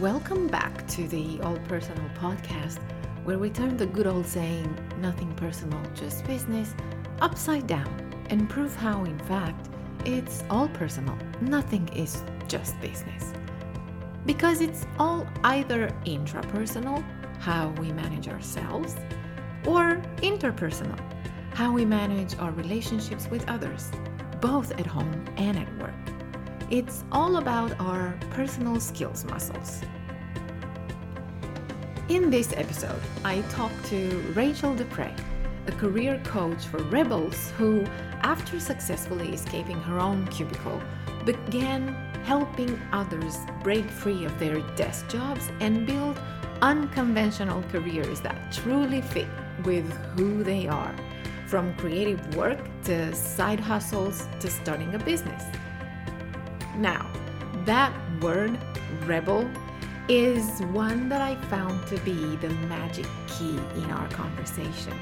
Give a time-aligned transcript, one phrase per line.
[0.00, 2.78] Welcome back to the All Personal podcast,
[3.24, 6.74] where we turn the good old saying, nothing personal, just business,
[7.20, 9.68] upside down and prove how, in fact,
[10.06, 11.18] it's all personal.
[11.42, 13.34] Nothing is just business.
[14.24, 17.04] Because it's all either intrapersonal,
[17.38, 18.96] how we manage ourselves,
[19.66, 20.98] or interpersonal,
[21.52, 23.90] how we manage our relationships with others,
[24.40, 25.79] both at home and at work.
[26.70, 29.80] It's all about our personal skills muscles.
[32.08, 35.12] In this episode, I talk to Rachel Dupre,
[35.66, 37.84] a career coach for rebels who,
[38.22, 40.80] after successfully escaping her own cubicle,
[41.24, 41.88] began
[42.22, 46.20] helping others break free of their desk jobs and build
[46.62, 49.26] unconventional careers that truly fit
[49.64, 50.94] with who they are,
[51.48, 55.42] from creative work to side hustles to starting a business.
[56.80, 57.10] Now,
[57.66, 58.58] that word,
[59.04, 59.46] rebel,
[60.08, 64.94] is one that I found to be the magic key in our conversation,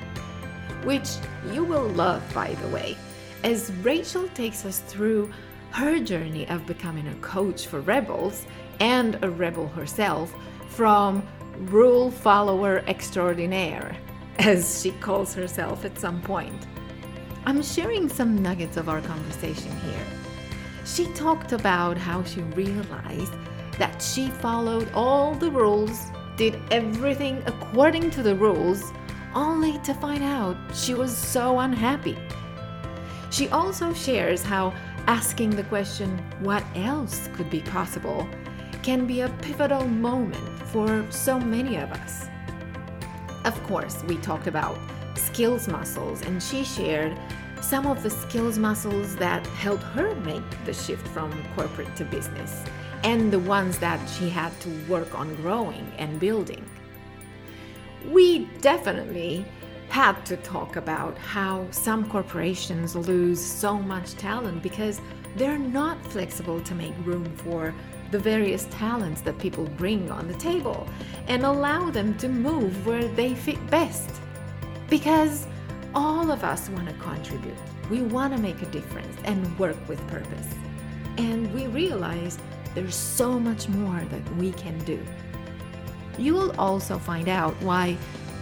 [0.82, 1.08] which
[1.52, 2.96] you will love, by the way,
[3.44, 5.30] as Rachel takes us through
[5.70, 8.44] her journey of becoming a coach for rebels
[8.80, 10.34] and a rebel herself
[10.70, 11.22] from
[11.66, 13.96] rule follower extraordinaire,
[14.40, 16.66] as she calls herself at some point.
[17.46, 20.17] I'm sharing some nuggets of our conversation here
[20.88, 23.34] she talked about how she realized
[23.78, 28.82] that she followed all the rules, did everything according to the rules,
[29.34, 32.16] only to find out she was so unhappy.
[33.30, 34.72] She also shares how
[35.06, 38.26] asking the question, what else could be possible,
[38.82, 42.26] can be a pivotal moment for so many of us.
[43.44, 44.78] Of course, we talked about
[45.14, 47.18] skills muscles, and she shared
[47.60, 52.64] some of the skills muscles that helped her make the shift from corporate to business,
[53.04, 56.64] and the ones that she had to work on growing and building.
[58.10, 59.44] We definitely
[59.88, 65.00] had to talk about how some corporations lose so much talent because
[65.36, 67.74] they're not flexible to make room for
[68.10, 70.86] the various talents that people bring on the table
[71.26, 74.10] and allow them to move where they fit best.
[74.88, 75.46] Because
[75.98, 77.56] all of us want to contribute.
[77.90, 80.46] We want to make a difference and work with purpose.
[81.16, 82.38] And we realize
[82.76, 85.04] there's so much more that we can do.
[86.16, 87.96] You will also find out why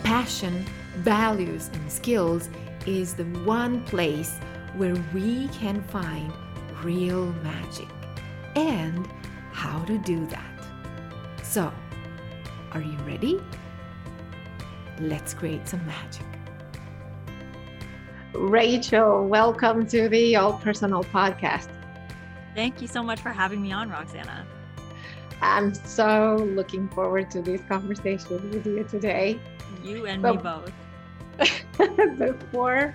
[0.04, 2.50] passion, values, and skills
[2.84, 4.36] is the one place
[4.76, 6.30] where we can find
[6.84, 7.88] real magic
[8.54, 9.08] and
[9.52, 10.66] how to do that.
[11.42, 11.72] So,
[12.72, 13.40] are you ready?
[15.00, 16.25] Let's create some magic.
[18.38, 21.68] Rachel, welcome to the All Personal podcast.
[22.54, 24.46] Thank you so much for having me on, Roxana.
[25.40, 29.40] I'm so looking forward to this conversation with you today.
[29.82, 32.18] You and but, me both.
[32.18, 32.94] before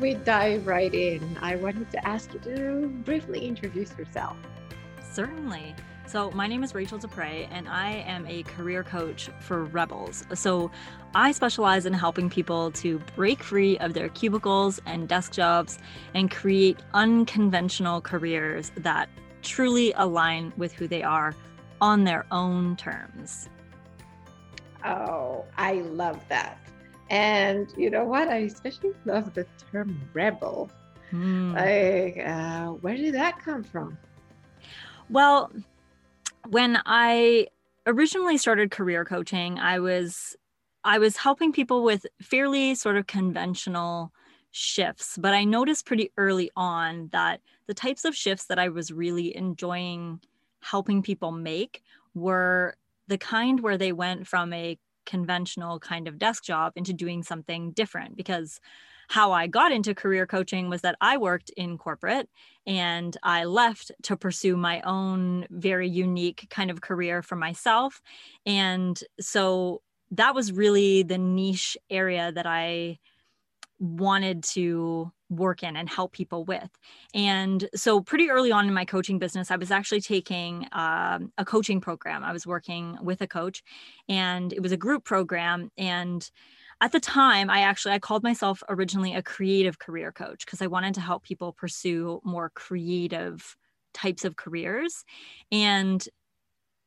[0.00, 4.36] we dive right in, I wanted to ask you to briefly introduce yourself.
[5.12, 5.76] Certainly.
[6.10, 10.24] So, my name is Rachel Dupre, and I am a career coach for Rebels.
[10.34, 10.68] So,
[11.14, 15.78] I specialize in helping people to break free of their cubicles and desk jobs
[16.12, 19.08] and create unconventional careers that
[19.42, 21.32] truly align with who they are
[21.80, 23.48] on their own terms.
[24.84, 26.58] Oh, I love that.
[27.08, 28.26] And you know what?
[28.26, 30.72] I especially love the term rebel.
[31.12, 31.54] Mm.
[31.54, 33.96] Like, uh, where did that come from?
[35.08, 35.50] Well,
[36.50, 37.46] when I
[37.86, 40.36] originally started career coaching, I was
[40.82, 44.12] I was helping people with fairly sort of conventional
[44.50, 48.90] shifts, but I noticed pretty early on that the types of shifts that I was
[48.90, 50.20] really enjoying
[50.60, 51.84] helping people make
[52.14, 52.74] were
[53.06, 57.70] the kind where they went from a conventional kind of desk job into doing something
[57.72, 58.60] different because
[59.10, 62.28] how I got into career coaching was that I worked in corporate
[62.64, 68.00] and I left to pursue my own very unique kind of career for myself.
[68.46, 73.00] And so that was really the niche area that I
[73.80, 76.70] wanted to work in and help people with.
[77.12, 81.44] And so, pretty early on in my coaching business, I was actually taking um, a
[81.44, 82.22] coaching program.
[82.22, 83.62] I was working with a coach,
[84.08, 85.70] and it was a group program.
[85.78, 86.28] And
[86.80, 90.66] at the time i actually i called myself originally a creative career coach because i
[90.66, 93.56] wanted to help people pursue more creative
[93.92, 95.04] types of careers.
[95.50, 96.06] And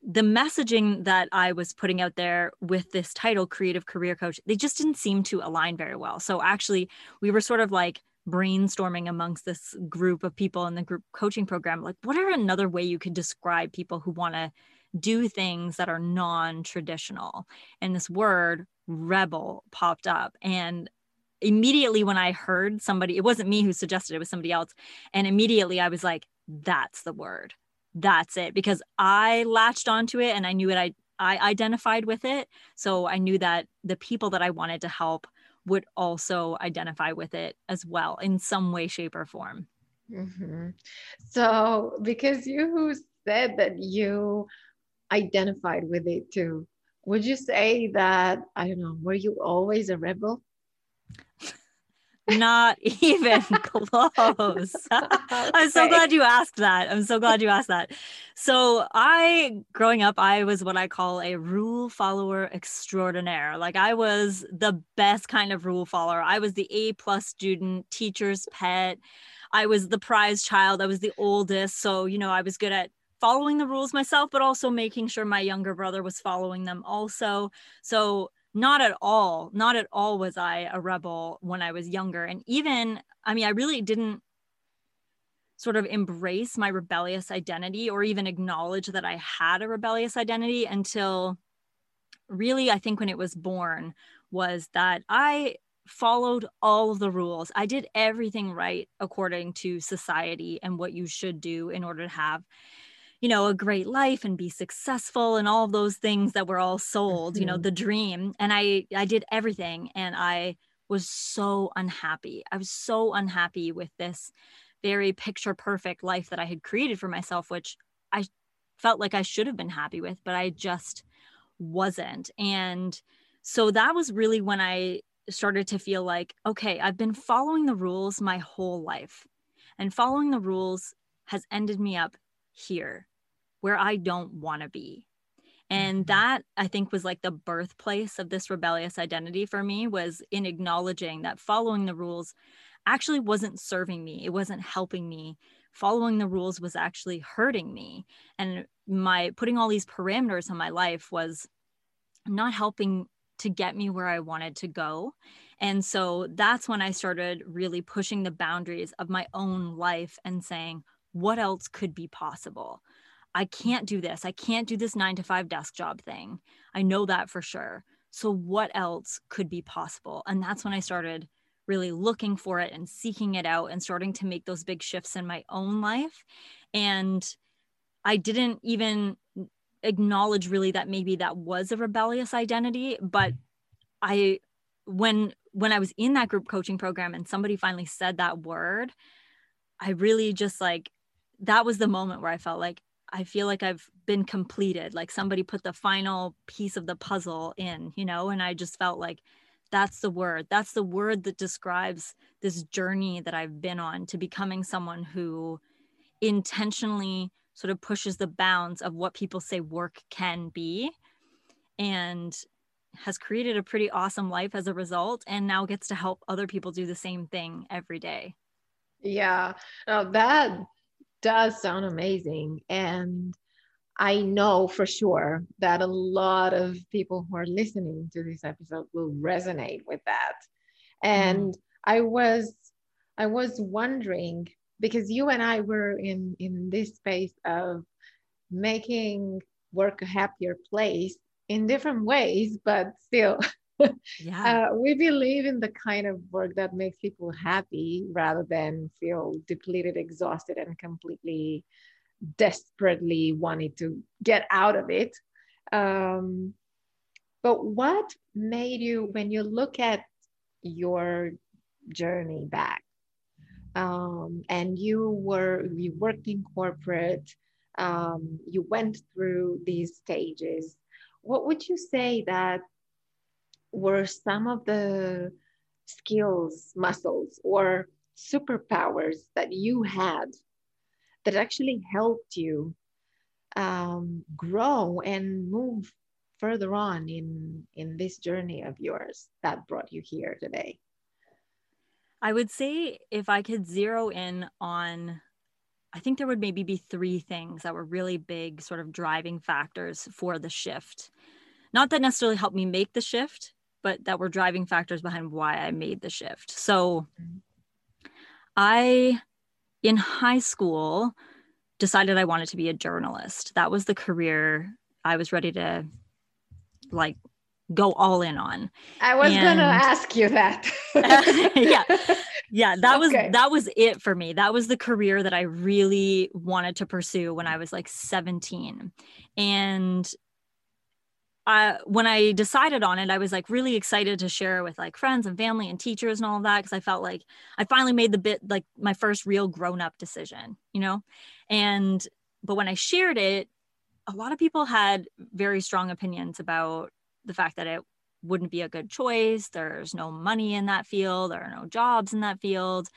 [0.05, 4.55] the messaging that i was putting out there with this title creative career coach they
[4.55, 6.19] just didn't seem to align very well.
[6.19, 6.89] So actually
[7.21, 11.45] we were sort of like brainstorming amongst this group of people in the group coaching
[11.45, 14.49] program like what are another way you could describe people who want to
[14.97, 17.47] do things that are non-traditional.
[17.81, 20.35] And this word rebel popped up.
[20.41, 20.89] And
[21.41, 24.71] immediately when i heard somebody it wasn't me who suggested it, it was somebody else.
[25.13, 27.53] And immediately i was like that's the word.
[27.95, 28.53] That's it.
[28.53, 32.47] Because i latched onto it and i knew it i i identified with it.
[32.75, 35.27] So i knew that the people that i wanted to help
[35.65, 39.67] would also identify with it as well in some way shape or form.
[40.11, 40.69] Mm-hmm.
[41.29, 42.93] so because you
[43.25, 44.47] said that you
[45.13, 46.67] identified with it too
[47.05, 50.41] would you say that i don't know were you always a rebel
[52.27, 54.75] not even close.
[54.91, 56.89] I'm so glad you asked that.
[56.89, 57.91] I'm so glad you asked that.
[58.35, 63.57] So, I, growing up, I was what I call a rule follower extraordinaire.
[63.57, 66.21] Like, I was the best kind of rule follower.
[66.21, 68.99] I was the A plus student, teacher's pet.
[69.51, 70.81] I was the prize child.
[70.81, 71.81] I was the oldest.
[71.81, 72.89] So, you know, I was good at
[73.23, 77.49] following the rules myself, but also making sure my younger brother was following them also.
[77.81, 82.23] So, not at all not at all was i a rebel when i was younger
[82.23, 84.21] and even i mean i really didn't
[85.57, 90.65] sort of embrace my rebellious identity or even acknowledge that i had a rebellious identity
[90.65, 91.37] until
[92.29, 93.93] really i think when it was born
[94.31, 95.55] was that i
[95.87, 101.07] followed all of the rules i did everything right according to society and what you
[101.07, 102.43] should do in order to have
[103.23, 106.77] you know a great life and be successful and all those things that were all
[106.77, 107.41] sold mm-hmm.
[107.41, 107.61] you know mm-hmm.
[107.61, 110.57] the dream and i i did everything and i
[110.89, 114.33] was so unhappy i was so unhappy with this
[114.83, 117.77] very picture perfect life that i had created for myself which
[118.11, 118.25] i
[118.77, 121.05] felt like i should have been happy with but i just
[121.59, 123.01] wasn't and
[123.41, 124.99] so that was really when i
[125.29, 129.25] started to feel like okay i've been following the rules my whole life
[129.79, 130.93] and following the rules
[131.27, 132.17] has ended me up
[132.51, 133.07] here
[133.63, 135.05] where I don't want to be.
[135.69, 136.07] And mm-hmm.
[136.07, 140.45] that I think was like the birthplace of this rebellious identity for me was in
[140.45, 142.33] acknowledging that following the rules
[142.85, 145.37] actually wasn't serving me, it wasn't helping me.
[145.71, 148.05] Following the rules was actually hurting me.
[148.37, 151.47] And my putting all these parameters on my life was
[152.27, 153.05] not helping
[153.39, 155.13] to get me where I wanted to go.
[155.61, 160.43] And so that's when I started really pushing the boundaries of my own life and
[160.43, 160.83] saying,
[161.13, 162.81] what else could be possible?
[163.35, 164.25] I can't do this.
[164.25, 166.39] I can't do this nine to five desk job thing.
[166.73, 167.83] I know that for sure.
[168.11, 170.23] So, what else could be possible?
[170.27, 171.27] And that's when I started
[171.67, 175.15] really looking for it and seeking it out and starting to make those big shifts
[175.15, 176.23] in my own life.
[176.73, 177.27] And
[178.05, 179.17] I didn't even
[179.81, 183.33] acknowledge really that maybe that was a rebellious identity, but
[184.01, 184.39] I,
[184.85, 188.91] when, when I was in that group coaching program and somebody finally said that word,
[189.79, 190.91] I really just like,
[191.39, 192.81] that was the moment where I felt like,
[193.13, 194.95] I feel like I've been completed.
[194.95, 198.79] Like somebody put the final piece of the puzzle in, you know, and I just
[198.79, 199.19] felt like
[199.71, 200.47] that's the word.
[200.49, 205.59] That's the word that describes this journey that I've been on to becoming someone who
[206.21, 210.91] intentionally sort of pushes the bounds of what people say work can be
[211.77, 212.35] and
[212.95, 216.47] has created a pretty awesome life as a result and now gets to help other
[216.47, 218.35] people do the same thing every day.
[219.01, 219.53] Yeah.
[219.87, 220.59] Now that
[221.23, 222.61] does sound amazing.
[222.69, 223.33] And
[223.97, 228.85] I know for sure that a lot of people who are listening to this episode
[228.93, 230.33] will resonate with that.
[231.03, 231.57] And mm.
[231.83, 232.53] I was
[233.17, 234.47] I was wondering
[234.79, 237.83] because you and I were in in this space of
[238.51, 241.15] making work a happier place
[241.49, 243.39] in different ways, but still
[244.19, 244.69] yeah.
[244.71, 249.35] Uh, we believe in the kind of work that makes people happy rather than feel
[249.47, 251.63] depleted, exhausted, and completely
[252.37, 255.15] desperately wanting to get out of it.
[255.71, 256.53] Um,
[257.41, 260.01] but what made you, when you look at
[260.61, 261.31] your
[261.89, 262.83] journey back,
[263.75, 267.29] um, and you were you worked in corporate,
[267.77, 270.77] um, you went through these stages.
[271.21, 272.61] What would you say that
[273.73, 275.31] were some of the
[275.85, 280.31] skills, muscles, or superpowers that you had
[281.25, 282.75] that actually helped you
[283.55, 285.91] um, grow and move
[286.37, 290.77] further on in in this journey of yours that brought you here today?
[292.21, 295.21] I would say if i could zero in on
[295.93, 299.39] i think there would maybe be three things that were really big sort of driving
[299.39, 301.11] factors for the shift.
[301.73, 303.52] Not that necessarily helped me make the shift
[303.83, 306.49] but that were driving factors behind why I made the shift.
[306.49, 308.07] So mm-hmm.
[308.57, 309.19] I,
[309.83, 311.13] in high school,
[311.79, 313.53] decided I wanted to be a journalist.
[313.55, 314.73] That was the career
[315.03, 315.85] I was ready to
[316.91, 317.17] like
[317.73, 318.69] go all in on.
[319.01, 320.69] I was and, gonna ask you that.
[321.55, 321.83] yeah.
[322.51, 322.75] Yeah.
[322.81, 324.33] That was that was it for me.
[324.33, 328.91] That was the career that I really wanted to pursue when I was like 17.
[329.37, 330.11] And
[331.45, 334.95] I, when I decided on it, I was like really excited to share with like
[334.95, 337.23] friends and family and teachers and all of that because I felt like
[337.57, 341.03] I finally made the bit like my first real grown up decision, you know?
[341.49, 342.05] And
[342.43, 343.49] but when I shared it,
[344.07, 346.91] a lot of people had very strong opinions about
[347.25, 347.81] the fact that it
[348.23, 349.49] wouldn't be a good choice.
[349.49, 352.87] There's no money in that field, there are no jobs in that field.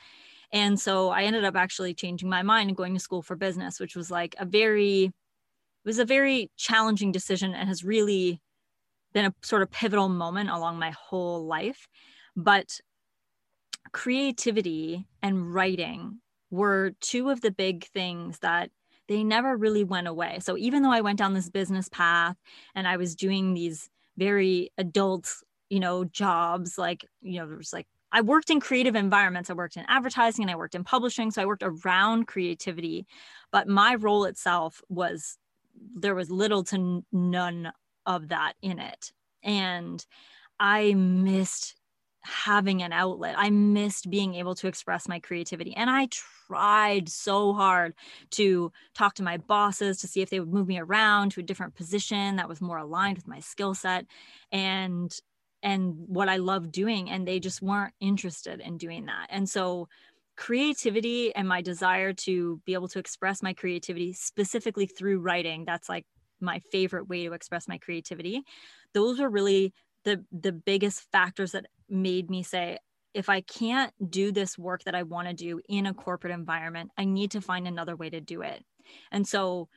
[0.51, 3.79] And so I ended up actually changing my mind and going to school for business,
[3.79, 5.11] which was like a very,
[5.85, 8.41] it was a very challenging decision and has really
[9.13, 11.87] been a sort of pivotal moment along my whole life.
[12.35, 12.79] But
[13.91, 16.19] creativity and writing
[16.51, 18.69] were two of the big things that
[19.07, 20.39] they never really went away.
[20.41, 22.35] So even though I went down this business path
[22.75, 25.31] and I was doing these very adult,
[25.69, 29.49] you know, jobs, like, you know, there was like, I worked in creative environments.
[29.49, 31.31] I worked in advertising and I worked in publishing.
[31.31, 33.05] So I worked around creativity.
[33.51, 35.37] But my role itself was,
[35.95, 37.71] there was little to none
[38.05, 39.11] of that in it.
[39.43, 40.05] And
[40.59, 41.75] I missed
[42.21, 43.35] having an outlet.
[43.37, 45.73] I missed being able to express my creativity.
[45.75, 46.09] And I
[46.47, 47.93] tried so hard
[48.31, 51.43] to talk to my bosses to see if they would move me around to a
[51.43, 54.05] different position that was more aligned with my skill set
[54.51, 55.17] and
[55.63, 59.27] and what I love doing and they just weren't interested in doing that.
[59.29, 59.87] And so
[60.37, 65.89] creativity and my desire to be able to express my creativity specifically through writing, that's
[65.89, 66.05] like
[66.39, 68.43] my favorite way to express my creativity.
[68.93, 72.77] Those were really the the biggest factors that made me say
[73.13, 76.91] if I can't do this work that I want to do in a corporate environment,
[76.97, 78.63] I need to find another way to do it.
[79.11, 79.69] And so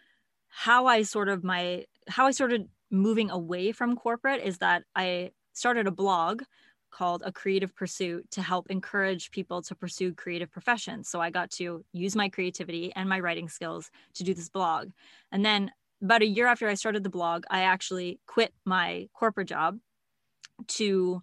[0.49, 5.31] how I sort of my how I started moving away from corporate is that I
[5.53, 6.43] started a blog
[6.91, 11.09] called a creative pursuit to help encourage people to pursue creative professions.
[11.09, 14.91] So I got to use my creativity and my writing skills to do this blog.
[15.33, 15.71] And then
[16.03, 19.79] about a year after I started the blog, I actually quit my corporate job
[20.67, 21.23] to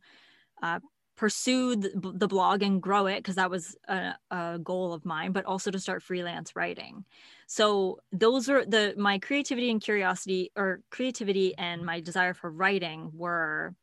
[0.61, 0.79] uh,
[1.17, 5.31] pursue the, the, blog and grow it because that was a, a, goal of mine
[5.31, 7.03] but also to start freelance writing
[7.47, 13.11] so those were the my creativity and curiosity or creativity and my desire for writing
[13.13, 13.73] were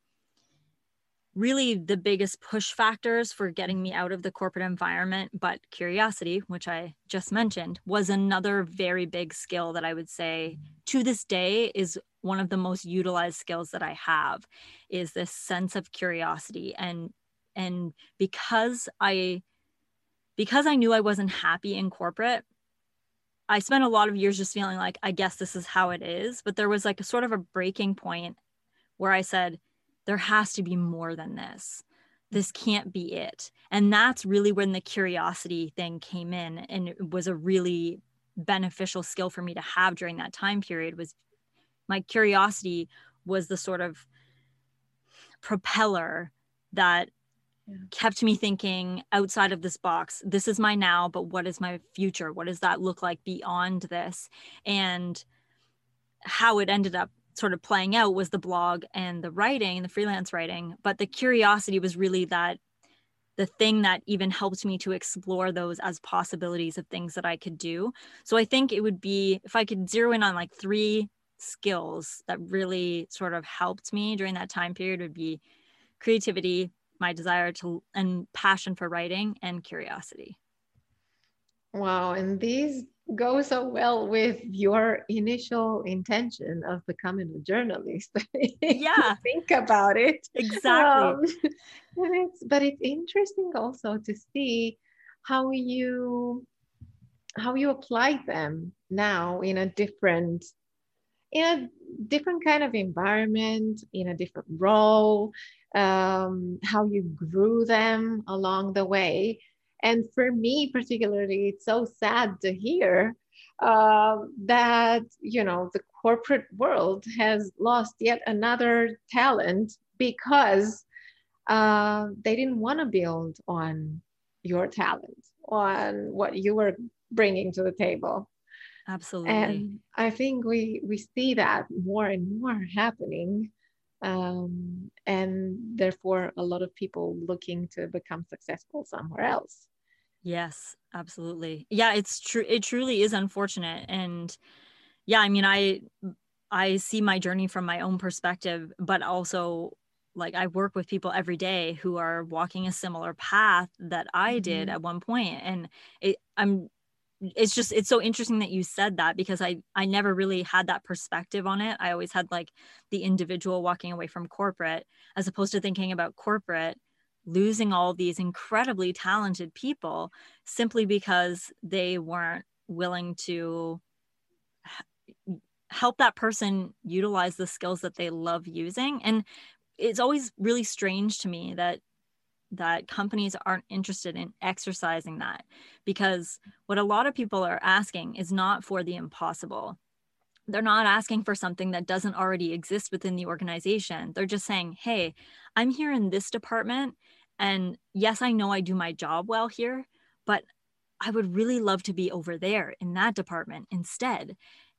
[1.35, 5.31] really the biggest push factors for getting me out of the corporate environment.
[5.37, 10.57] But curiosity, which I just mentioned, was another very big skill that I would say
[10.87, 14.47] to this day is one of the most utilized skills that I have
[14.89, 16.73] is this sense of curiosity.
[16.75, 17.11] And
[17.55, 19.43] and because I
[20.37, 22.43] because I knew I wasn't happy in corporate,
[23.47, 26.01] I spent a lot of years just feeling like I guess this is how it
[26.01, 26.41] is.
[26.43, 28.37] But there was like a sort of a breaking point
[28.97, 29.59] where I said,
[30.05, 31.83] there has to be more than this.
[32.31, 32.35] Mm.
[32.35, 33.51] This can't be it.
[33.71, 38.01] And that's really when the curiosity thing came in and it was a really
[38.37, 41.15] beneficial skill for me to have during that time period was
[41.87, 42.89] my curiosity
[43.25, 44.05] was the sort of
[45.41, 46.31] propeller
[46.73, 47.09] that
[47.67, 47.77] yeah.
[47.91, 51.79] kept me thinking outside of this box this is my now but what is my
[51.93, 52.33] future?
[52.33, 54.29] What does that look like beyond this?
[54.65, 55.23] And
[56.25, 59.89] how it ended up sort of playing out was the blog and the writing the
[59.89, 62.57] freelance writing but the curiosity was really that
[63.37, 67.37] the thing that even helped me to explore those as possibilities of things that I
[67.37, 67.91] could do.
[68.23, 72.23] So I think it would be if I could zero in on like three skills
[72.27, 75.41] that really sort of helped me during that time period would be
[75.99, 80.37] creativity, my desire to and passion for writing and curiosity.
[81.73, 88.11] Wow, and these go so well with your initial intention of becoming a journalist.
[88.61, 89.15] Yeah.
[89.21, 90.27] think about it.
[90.33, 91.03] Exactly.
[91.03, 91.21] Um,
[91.97, 94.77] and it's, but it's interesting also to see
[95.23, 96.45] how you
[97.37, 100.45] how you apply them now in a different
[101.31, 101.69] in a
[102.07, 105.31] different kind of environment in a different role
[105.75, 109.37] um, how you grew them along the way
[109.85, 113.15] and for me, particularly, it's so sad to hear
[113.61, 120.83] uh, that, you know, the corporate world has lost yet another talent because
[121.47, 124.01] uh, they didn't want to build on
[124.41, 126.75] your talent, on what you were
[127.11, 128.27] bringing to the table.
[128.87, 129.31] Absolutely.
[129.31, 133.51] And I think we we see that more and more happening.
[134.01, 139.67] Um, and therefore, a lot of people looking to become successful somewhere else.
[140.25, 141.67] Yes, absolutely.
[141.69, 142.43] Yeah, it's true.
[142.47, 143.85] It truly is unfortunate.
[143.87, 144.35] And
[145.05, 145.81] yeah, I mean, I
[146.51, 149.71] I see my journey from my own perspective, but also
[150.15, 154.39] like I work with people every day who are walking a similar path that I
[154.39, 154.75] did mm-hmm.
[154.75, 155.69] at one point and
[156.01, 156.69] it, I'm
[157.21, 160.67] it's just it's so interesting that you said that because I I never really had
[160.67, 161.77] that perspective on it.
[161.79, 162.49] I always had like
[162.91, 166.77] the individual walking away from corporate as opposed to thinking about corporate
[167.25, 170.11] losing all these incredibly talented people
[170.45, 173.79] simply because they weren't willing to
[175.69, 179.01] help that person utilize the skills that they love using.
[179.03, 179.23] And
[179.77, 181.79] it's always really strange to me that
[182.51, 185.43] that companies aren't interested in exercising that
[185.83, 189.77] because what a lot of people are asking is not for the impossible
[190.47, 194.75] they're not asking for something that doesn't already exist within the organization they're just saying
[194.81, 195.13] hey
[195.55, 196.95] i'm here in this department
[197.39, 199.85] and yes i know i do my job well here
[200.25, 200.43] but
[201.01, 204.35] i would really love to be over there in that department instead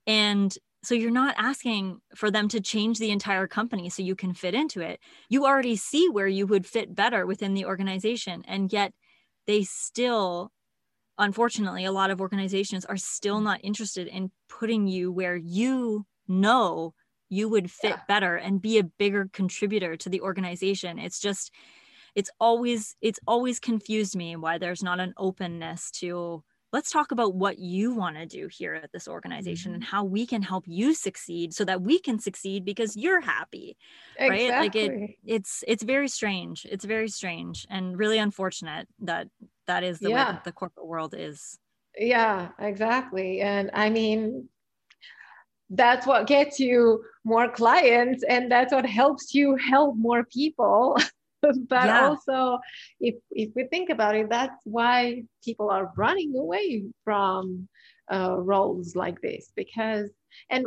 [0.07, 0.57] and
[0.87, 4.55] so you're not asking for them to change the entire company so you can fit
[4.55, 5.01] into it.
[5.29, 8.45] You already see where you would fit better within the organization.
[8.47, 8.93] And yet
[9.49, 10.53] they still,
[11.19, 13.45] unfortunately, a lot of organizations are still mm.
[13.45, 16.95] not interested in putting you where you know
[17.29, 18.01] you would fit yeah.
[18.09, 20.99] better and be a bigger contributor to the organization.
[20.99, 21.51] It's just,
[22.15, 26.43] it's always, it's always confused me why there's not an openness to
[26.77, 29.77] let's talk about what you want to do here at this organization mm-hmm.
[29.77, 33.79] and how we can help you succeed so that we can succeed because you're happy
[34.19, 34.51] exactly.
[34.51, 39.27] right like it it's it's very strange it's very strange and really unfortunate that
[39.67, 40.27] that is the yeah.
[40.27, 41.59] way that the corporate world is
[41.97, 44.47] yeah exactly and i mean
[45.71, 50.99] that's what gets you more clients and that's what helps you help more people
[51.69, 52.07] but yeah.
[52.07, 52.59] also
[53.01, 57.69] if if we think about it that's why people are running away from
[58.13, 60.11] uh, roles like this because
[60.51, 60.67] and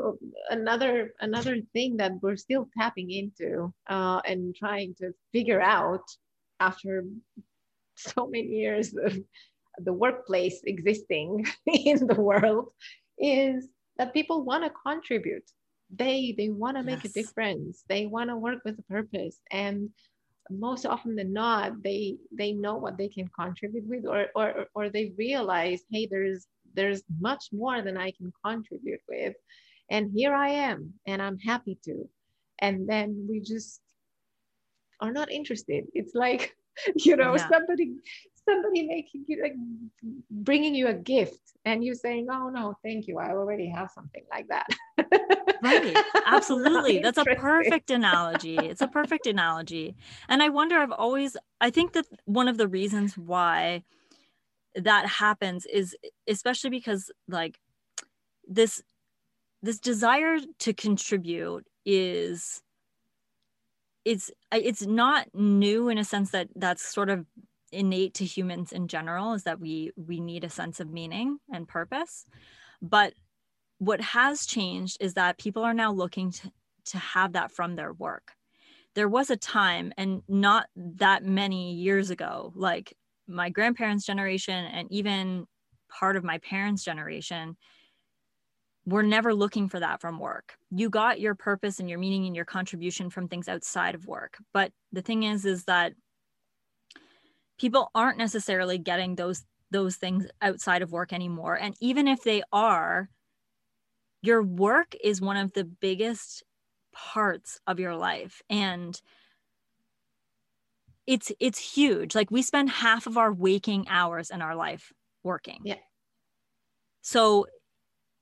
[0.49, 6.03] another another thing that we're still tapping into uh, and trying to figure out
[6.59, 7.05] after
[7.95, 9.17] so many years of
[9.79, 12.71] the workplace existing in the world
[13.17, 15.49] is that people want to contribute
[15.95, 17.11] they they want to make yes.
[17.11, 19.89] a difference they want to work with a purpose and
[20.49, 24.89] most often than not they they know what they can contribute with or or or
[24.89, 29.35] they realize hey there's there's much more than i can contribute with.
[29.91, 32.07] And here i am and i'm happy to.
[32.59, 33.81] And then we just
[34.99, 35.85] are not interested.
[35.93, 36.55] It's like
[36.95, 37.49] you know yeah.
[37.49, 37.95] somebody
[38.47, 39.55] somebody making you like
[40.31, 43.17] bringing you a gift and you saying oh no thank you.
[43.17, 44.67] I already have something like that.
[45.61, 45.93] Right.
[46.25, 46.99] Absolutely.
[46.99, 48.55] That's a perfect analogy.
[48.55, 49.93] It's a perfect analogy.
[50.29, 53.83] And i wonder i've always i think that one of the reasons why
[54.75, 55.95] that happens is
[56.27, 57.59] especially because like
[58.47, 58.81] this
[59.61, 62.61] this desire to contribute is
[64.05, 67.25] it's it's not new in a sense that that's sort of
[67.71, 71.67] innate to humans in general is that we we need a sense of meaning and
[71.67, 72.25] purpose.
[72.81, 73.13] But
[73.77, 76.51] what has changed is that people are now looking to,
[76.85, 78.33] to have that from their work.
[78.95, 82.95] There was a time and not that many years ago like
[83.27, 85.45] my grandparents generation and even
[85.89, 87.55] part of my parents generation
[88.85, 90.55] were never looking for that from work.
[90.71, 94.37] You got your purpose and your meaning and your contribution from things outside of work.
[94.53, 95.93] But the thing is is that
[97.59, 101.55] people aren't necessarily getting those those things outside of work anymore.
[101.55, 103.09] And even if they are
[104.21, 106.43] your work is one of the biggest
[106.93, 108.41] parts of your life.
[108.49, 108.99] And
[111.07, 112.15] it's it's huge.
[112.15, 114.91] Like we spend half of our waking hours in our life
[115.23, 115.61] working.
[115.63, 115.75] Yeah.
[117.01, 117.47] So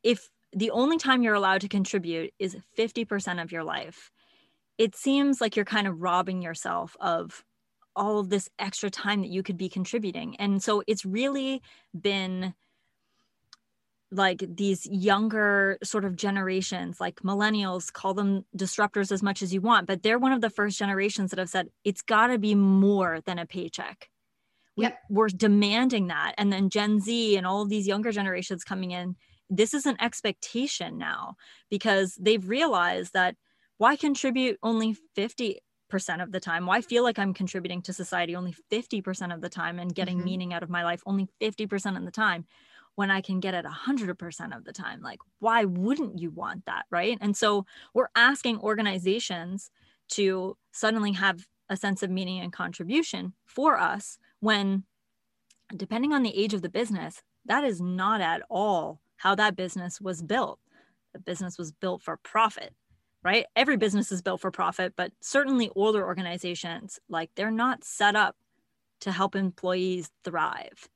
[0.04, 4.12] if the only time you're allowed to contribute is 50% of your life
[4.78, 7.43] it seems like you're kind of robbing yourself of
[7.96, 10.36] all of this extra time that you could be contributing.
[10.38, 11.62] And so it's really
[12.00, 12.54] been
[14.12, 19.60] like these younger sort of generations, like millennials, call them disruptors as much as you
[19.60, 22.56] want, but they're one of the first generations that have said it's got to be
[22.56, 24.10] more than a paycheck.
[24.78, 24.98] Yep.
[25.10, 26.36] We, we're demanding that.
[26.38, 29.15] And then Gen Z and all of these younger generations coming in,
[29.50, 31.36] this is an expectation now
[31.70, 33.36] because they've realized that
[33.78, 36.66] why contribute only 50 percent of the time?
[36.66, 40.26] Why feel like i'm contributing to society only 50% of the time and getting mm-hmm.
[40.26, 42.46] meaning out of my life only 50% of the time
[42.96, 45.02] when i can get it 100% of the time?
[45.02, 46.86] Like why wouldn't you want that?
[46.92, 47.18] Right?
[47.22, 49.72] And so we're asking organizations
[50.10, 54.84] to suddenly have a sense of meaning and contribution for us when
[55.76, 59.99] depending on the age of the business that is not at all how that business
[59.99, 60.60] was built.
[61.13, 62.73] The business was built for profit
[63.23, 63.45] right?
[63.56, 68.36] Every business is built for profit but certainly older organizations like they're not set up
[69.01, 70.88] to help employees thrive.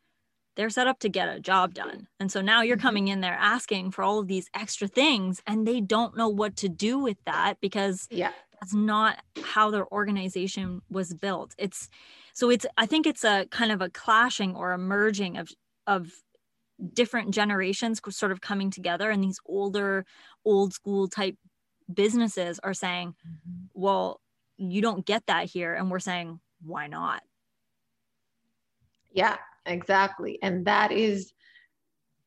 [0.56, 2.08] They're set up to get a job done.
[2.20, 2.88] And so now you're mm-hmm.
[2.88, 6.56] coming in there asking for all of these extra things and they don't know what
[6.58, 8.32] to do with that because yeah.
[8.60, 11.54] that's not how their organization was built.
[11.58, 11.90] It's
[12.34, 15.50] so it's i think it's a kind of a clashing or a merging of
[15.86, 16.12] of
[16.94, 20.06] different generations sort of coming together and these older
[20.46, 21.36] old school type
[21.94, 23.66] businesses are saying mm-hmm.
[23.74, 24.20] well
[24.58, 27.22] you don't get that here and we're saying why not
[29.12, 31.34] yeah exactly and that is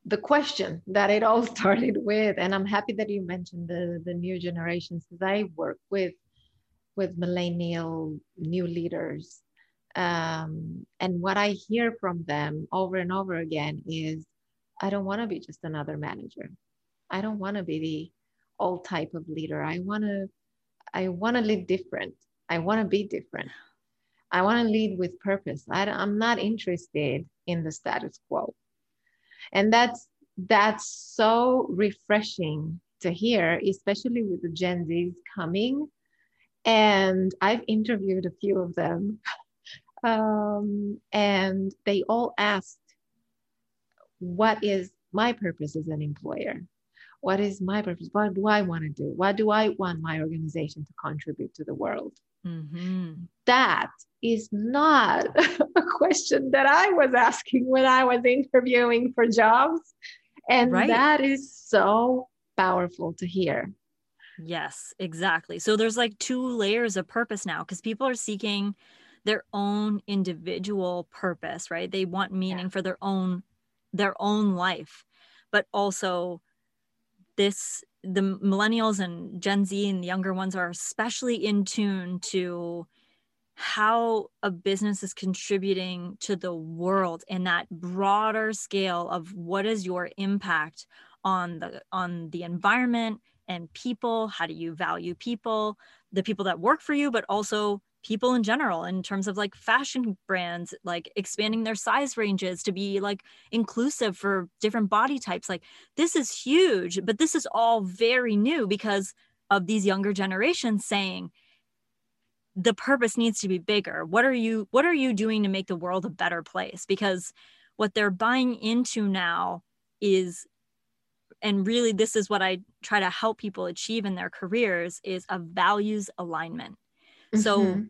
[0.07, 4.15] the question that it all started with and i'm happy that you mentioned the the
[4.15, 6.13] new generations because i work with
[6.97, 9.41] with millennial new leaders
[9.97, 14.27] um, and what i hear from them over and over again is
[14.81, 16.51] i don't want to be just another manager.
[17.11, 18.13] I don't want to be the
[18.59, 19.63] old type of leader.
[19.63, 20.29] I want to
[20.93, 22.15] i want to lead different.
[22.49, 23.51] I want to be different.
[24.31, 25.65] I want to lead with purpose.
[25.71, 28.55] I, i'm not interested in the status quo.
[29.53, 35.89] And that's that's so refreshing to hear especially with the gen z's coming.
[36.65, 39.21] And I've interviewed a few of them.
[40.05, 42.84] Um, and they all asked,
[44.19, 46.63] What is my purpose as an employer?
[47.21, 48.11] What is my purpose?
[48.13, 49.13] What do I want to do?
[49.17, 52.13] What do I want my organization to contribute to the world?
[52.47, 53.15] Mm-hmm.
[53.47, 53.91] That
[54.23, 55.27] is not
[55.77, 59.95] a question that I was asking when I was interviewing for jobs.
[60.51, 60.89] And right.
[60.89, 63.73] that is so powerful to hear.
[64.39, 65.59] Yes, exactly.
[65.59, 68.75] So there's like two layers of purpose now because people are seeking
[69.25, 71.91] their own individual purpose, right?
[71.91, 72.69] They want meaning yeah.
[72.69, 73.43] for their own
[73.95, 75.05] their own life.
[75.51, 76.43] But also
[77.37, 82.87] this the millennials and Gen Z and the younger ones are especially in tune to
[83.55, 89.87] how a business is contributing to the world in that broader scale of what is
[89.87, 90.87] your impact
[91.23, 95.79] on the on the environment and people how do you value people
[96.13, 99.55] the people that work for you but also people in general in terms of like
[99.55, 105.49] fashion brands like expanding their size ranges to be like inclusive for different body types
[105.49, 105.63] like
[105.97, 109.15] this is huge but this is all very new because
[109.51, 111.31] of these younger generations saying
[112.57, 114.05] the purpose needs to be bigger.
[114.05, 116.85] What are you what are you doing to make the world a better place?
[116.87, 117.33] Because
[117.77, 119.63] what they're buying into now
[120.01, 120.47] is
[121.43, 125.25] and really this is what i try to help people achieve in their careers is
[125.29, 126.77] a values alignment
[127.35, 127.43] mm-hmm.
[127.43, 127.85] so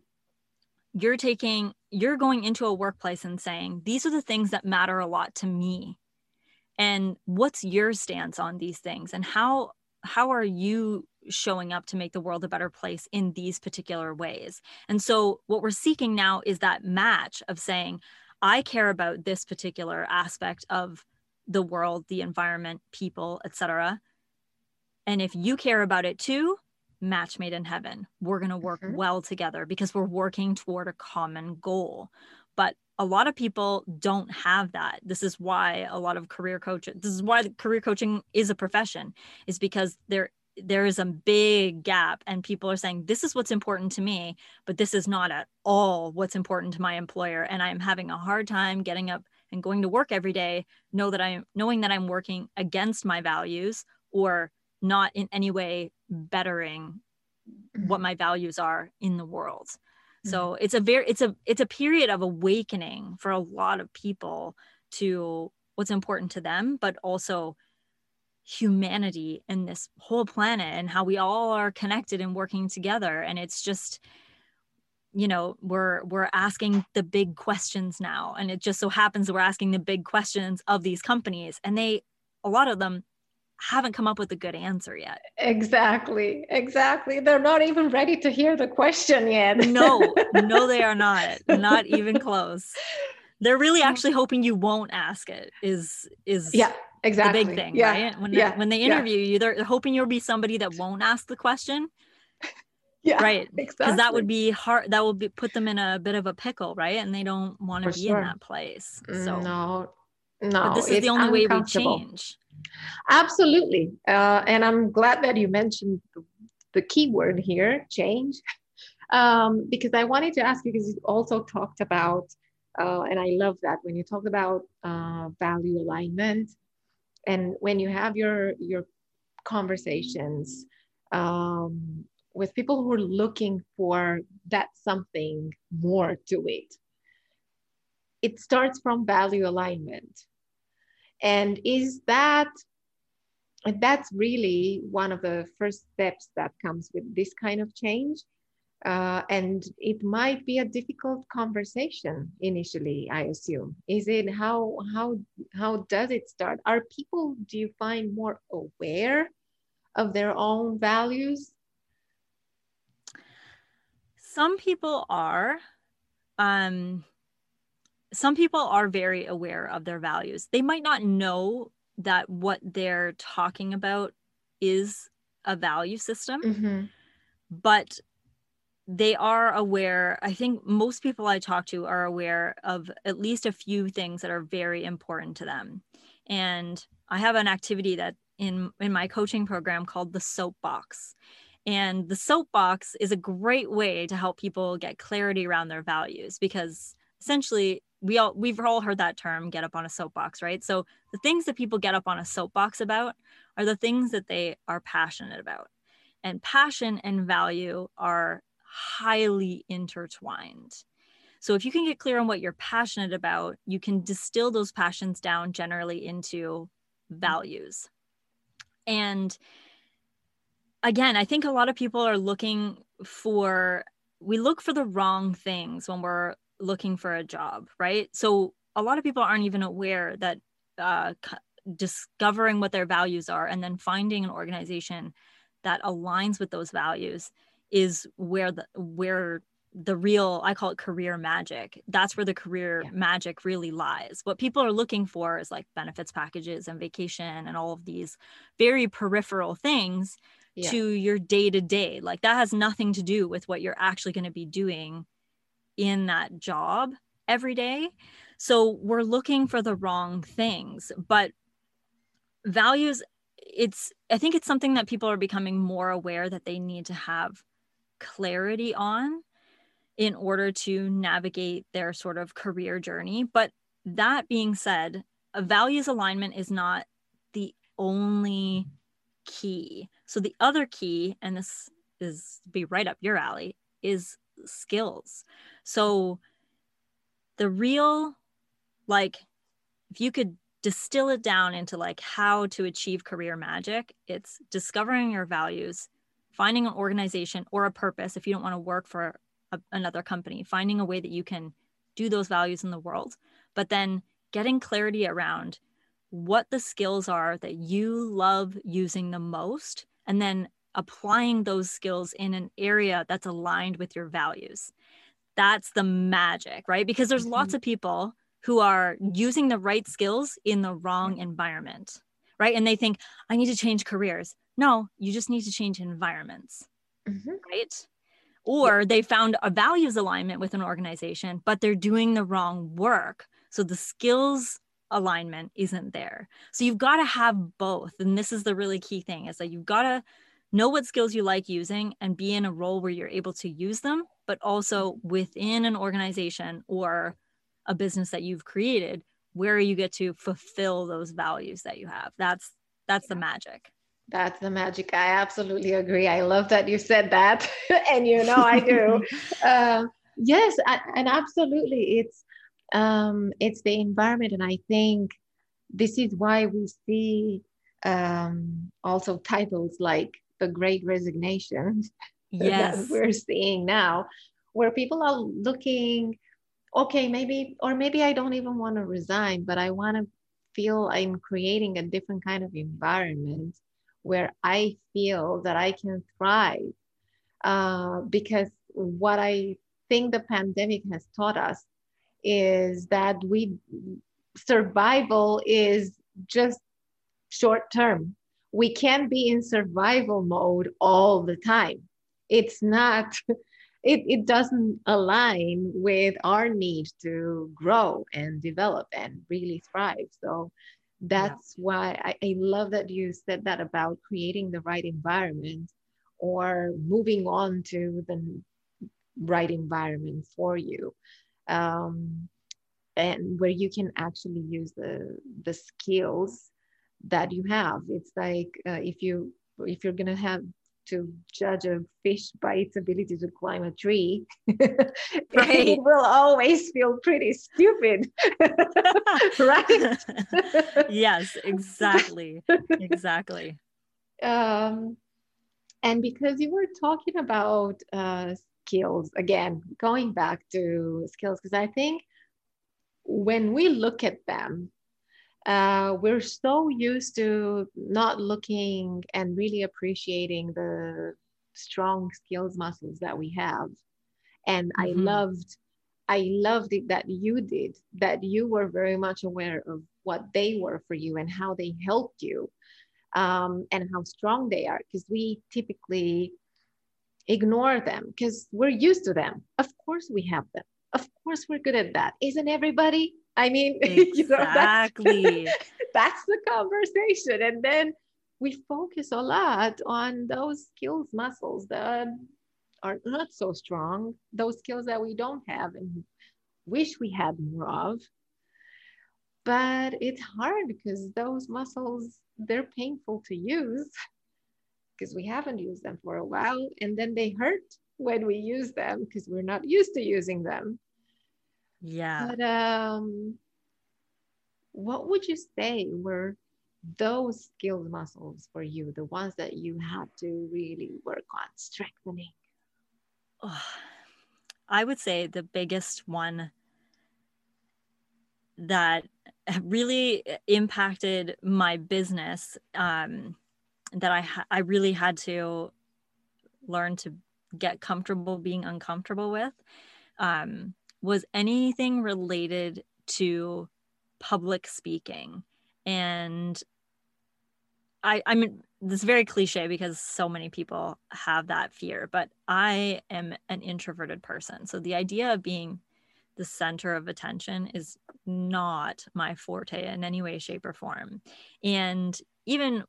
[0.92, 4.98] you're taking you're going into a workplace and saying these are the things that matter
[4.98, 5.98] a lot to me
[6.78, 9.70] and what's your stance on these things and how
[10.02, 14.14] how are you showing up to make the world a better place in these particular
[14.14, 18.00] ways and so what we're seeking now is that match of saying
[18.42, 21.04] i care about this particular aspect of
[21.46, 24.00] the world, the environment, people, etc.
[25.07, 26.57] And if you care about it too,
[27.08, 28.06] match made in heaven.
[28.20, 28.96] We're going to work mm-hmm.
[28.96, 32.08] well together because we're working toward a common goal.
[32.56, 35.00] But a lot of people don't have that.
[35.02, 38.54] This is why a lot of career coaches, this is why career coaching is a
[38.54, 39.14] profession,
[39.46, 43.50] is because there there is a big gap and people are saying this is what's
[43.50, 44.36] important to me
[44.66, 48.16] but this is not at all what's important to my employer and i'm having a
[48.16, 51.90] hard time getting up and going to work every day know that i'm knowing that
[51.90, 57.00] i'm working against my values or not in any way bettering
[57.74, 58.03] what mm-hmm.
[58.03, 60.31] my values are in the world mm-hmm.
[60.31, 63.92] so it's a very it's a it's a period of awakening for a lot of
[63.92, 64.55] people
[64.90, 67.57] to what's important to them but also
[68.44, 73.38] humanity and this whole planet and how we all are connected and working together and
[73.38, 74.00] it's just
[75.14, 79.38] you know we're we're asking the big questions now and it just so happens we're
[79.38, 82.03] asking the big questions of these companies and they
[82.42, 83.03] a lot of them
[83.60, 85.20] haven't come up with a good answer yet.
[85.38, 87.20] Exactly exactly.
[87.20, 89.58] They're not even ready to hear the question yet.
[89.58, 91.38] No no they are not.
[91.48, 92.72] Not even close.
[93.40, 93.86] They're really mm.
[93.86, 97.90] actually hoping you won't ask it is is yeah exactly the big thing yeah.
[97.90, 98.20] right?
[98.20, 98.50] When yeah.
[98.50, 99.24] they, when they interview yeah.
[99.24, 101.88] you they're hoping you'll be somebody that won't ask the question.
[103.06, 103.96] Yeah right because exactly.
[103.96, 106.74] that would be hard that would be put them in a bit of a pickle
[106.74, 106.96] right?
[106.96, 108.18] And they don't want to be sure.
[108.18, 109.40] in that place so.
[109.40, 109.90] No
[110.40, 112.38] no but this is the only way we change
[113.10, 116.00] absolutely uh, and i'm glad that you mentioned
[116.72, 118.36] the, key word here change
[119.12, 122.26] um, because i wanted to ask you because you also talked about
[122.80, 126.50] uh, and i love that when you talk about uh, value alignment
[127.26, 128.84] and when you have your your
[129.44, 130.66] conversations
[131.12, 136.74] um, with people who are looking for that something more to it,
[138.22, 140.20] it starts from value alignment.
[141.22, 142.48] And is that
[143.81, 148.20] that's really one of the first steps that comes with this kind of change.
[148.85, 153.74] Uh, and it might be a difficult conversation initially i assume.
[153.88, 155.16] Is it how how
[155.55, 156.61] how does it start?
[156.66, 159.31] Are people do you find more aware
[159.94, 161.50] of their own values?
[164.18, 165.57] Some people are
[166.37, 167.05] um
[168.12, 170.48] some people are very aware of their values.
[170.53, 174.12] They might not know that what they're talking about
[174.61, 175.09] is
[175.44, 176.85] a value system mm-hmm.
[177.50, 177.98] but
[178.87, 183.46] they are aware i think most people i talk to are aware of at least
[183.46, 185.83] a few things that are very important to them
[186.26, 191.14] and i have an activity that in in my coaching program called the soapbox
[191.66, 196.38] and the soapbox is a great way to help people get clarity around their values
[196.38, 200.62] because essentially we all we've all heard that term get up on a soapbox right
[200.62, 203.14] so the things that people get up on a soapbox about
[203.56, 205.68] are the things that they are passionate about
[206.24, 210.72] and passion and value are highly intertwined.
[211.38, 214.72] So if you can get clear on what you're passionate about, you can distill those
[214.72, 216.68] passions down generally into
[217.10, 217.88] values.
[218.86, 219.36] And
[220.82, 223.84] again, I think a lot of people are looking for,
[224.20, 226.34] we look for the wrong things when we're
[226.64, 228.09] looking for a job, right?
[228.12, 230.38] So a lot of people aren't even aware that
[230.79, 231.14] uh,
[231.77, 235.14] discovering what their values are and then finding an organization
[235.62, 237.31] that aligns with those values
[237.70, 239.40] is where the where
[239.72, 242.90] the real i call it career magic that's where the career yeah.
[242.92, 247.57] magic really lies what people are looking for is like benefits packages and vacation and
[247.57, 248.16] all of these
[248.59, 250.16] very peripheral things
[250.55, 250.70] yeah.
[250.70, 254.12] to your day to day like that has nothing to do with what you're actually
[254.12, 255.07] going to be doing
[255.76, 256.92] in that job
[257.28, 257.88] every day
[258.38, 261.32] so we're looking for the wrong things but
[262.46, 263.02] values
[263.38, 266.94] it's i think it's something that people are becoming more aware that they need to
[266.94, 267.42] have
[268.00, 269.22] clarity on
[269.96, 273.24] in order to navigate their sort of career journey.
[273.24, 273.50] But
[273.84, 276.87] that being said, a values alignment is not
[277.32, 278.66] the only
[279.26, 279.88] key.
[280.06, 281.68] So the other key, and this
[282.00, 285.24] is be right up your alley, is skills.
[285.64, 286.20] So
[287.38, 288.16] the real,
[288.87, 289.16] like,
[289.90, 295.11] if you could distill it down into like how to achieve career magic, it's discovering
[295.11, 295.88] your values,
[296.31, 299.18] finding an organization or a purpose if you don't want to work for
[299.53, 301.53] a, another company, finding a way that you can
[301.96, 303.14] do those values in the world,
[303.55, 305.59] but then getting clarity around
[306.11, 312.12] what the skills are that you love using the most, and then applying those skills
[312.14, 314.72] in an area that's aligned with your values.
[315.37, 316.87] That's the magic, right?
[316.87, 317.33] Because there's mm-hmm.
[317.33, 321.99] lots of people who are using the right skills in the wrong environment,
[322.38, 322.55] right?
[322.55, 322.99] And they think,
[323.31, 324.37] I need to change careers.
[324.57, 326.66] No, you just need to change environments,
[327.09, 327.31] mm-hmm.
[327.51, 327.87] right?
[328.44, 328.87] Or yeah.
[328.87, 333.27] they found a values alignment with an organization, but they're doing the wrong work.
[333.51, 336.29] So the skills alignment isn't there.
[336.53, 337.92] So you've got to have both.
[337.99, 340.03] And this is the really key thing is that you've got to
[340.53, 343.49] know what skills you like using and be in a role where you're able to
[343.49, 347.16] use them, but also within an organization or
[347.66, 352.12] a business that you've created where you get to fulfill those values that you have.
[352.18, 352.52] That's
[352.87, 353.70] that's the magic.
[354.08, 354.90] That's the magic.
[354.92, 356.06] I absolutely agree.
[356.06, 357.50] I love that you said that.
[357.90, 359.02] and you know, I do.
[359.42, 359.84] uh,
[360.16, 360.56] yes,
[360.94, 361.98] and absolutely.
[361.98, 362.24] It's
[362.72, 364.32] um, it's the environment.
[364.32, 365.12] And I think
[365.70, 367.42] this is why we see
[367.84, 371.82] um, also titles like the great resignation
[372.40, 372.77] yes.
[372.77, 374.07] that we're seeing now,
[374.53, 376.18] where people are looking,
[376.75, 380.07] okay, maybe, or maybe I don't even want to resign, but I want to
[380.55, 383.57] feel I'm creating a different kind of environment
[384.03, 386.73] where I feel that I can thrive.
[387.42, 389.57] Uh, because what I
[389.88, 391.62] think the pandemic has taught us
[392.23, 393.55] is that we
[394.37, 395.92] survival is
[396.27, 396.59] just
[397.29, 398.16] short term.
[398.53, 401.83] We can't be in survival mode all the time.
[402.28, 403.14] It's not,
[403.84, 410.08] it, it doesn't align with our need to grow and develop and really thrive.
[410.22, 410.50] So
[411.00, 411.64] that's yeah.
[411.64, 415.70] why I, I love that you said that about creating the right environment
[416.18, 418.42] or moving on to the
[419.20, 420.94] right environment for you
[421.48, 422.28] um,
[422.96, 426.50] and where you can actually use the the skills
[427.06, 430.40] that you have it's like uh, if you if you're gonna have
[430.88, 435.68] to judge a fish by its ability to climb a tree right.
[435.68, 438.11] it will always feel pretty stupid.
[439.38, 439.97] Right?
[440.90, 442.42] Yes exactly.
[442.81, 443.57] Exactly.
[444.23, 444.97] Um
[445.83, 448.35] and because you were talking about uh,
[448.66, 452.03] skills again going back to skills because i think
[453.05, 454.70] when we look at them
[455.46, 461.14] uh, we're so used to not looking and really appreciating the
[461.54, 463.68] strong skills muscles that we have.
[464.46, 465.00] And mm-hmm.
[465.09, 465.57] i loved
[466.09, 470.59] i loved it that you did that you were very much aware of what they
[470.61, 472.50] were for you and how they helped you
[473.14, 476.33] um, and how strong they are because we typically
[477.28, 479.42] ignore them because we're used to them.
[479.59, 480.64] Of course we have them.
[480.92, 482.14] Of course we're good at that.
[482.20, 484.11] Isn't everybody I mean, exactly.
[484.14, 484.90] you know, that's,
[485.94, 487.42] that's the conversation.
[487.42, 487.92] And then
[488.40, 492.09] we focus a lot on those skills muscles that
[492.83, 496.05] are not so strong, those skills that we don't have and
[496.66, 498.01] wish we had more of.
[499.44, 503.90] But it's hard because those muscles, they're painful to use
[504.99, 506.68] because we haven't used them for a while.
[506.81, 507.62] And then they hurt
[507.97, 510.79] when we use them because we're not used to using them.
[511.87, 512.29] Yeah.
[512.31, 513.38] But um,
[514.73, 516.37] what would you say were
[516.97, 522.33] those skills muscles for you, the ones that you had to really work on strengthening?
[523.42, 523.62] Oh,
[524.66, 526.51] I would say the biggest one
[528.57, 529.05] that
[529.62, 533.37] really impacted my business um,
[533.92, 535.70] that I ha- I really had to
[536.66, 537.12] learn to
[537.59, 539.53] get comfortable being uncomfortable with
[540.18, 543.68] um, was anything related to
[544.20, 545.42] public speaking.
[545.84, 546.58] And
[548.02, 552.30] I, I mean, this is very cliche because so many people have that fear, but
[552.48, 554.66] I am an introverted person.
[554.66, 555.80] So the idea of being
[556.36, 561.20] the center of attention is not my forte in any way, shape, or form.
[561.62, 562.82] And even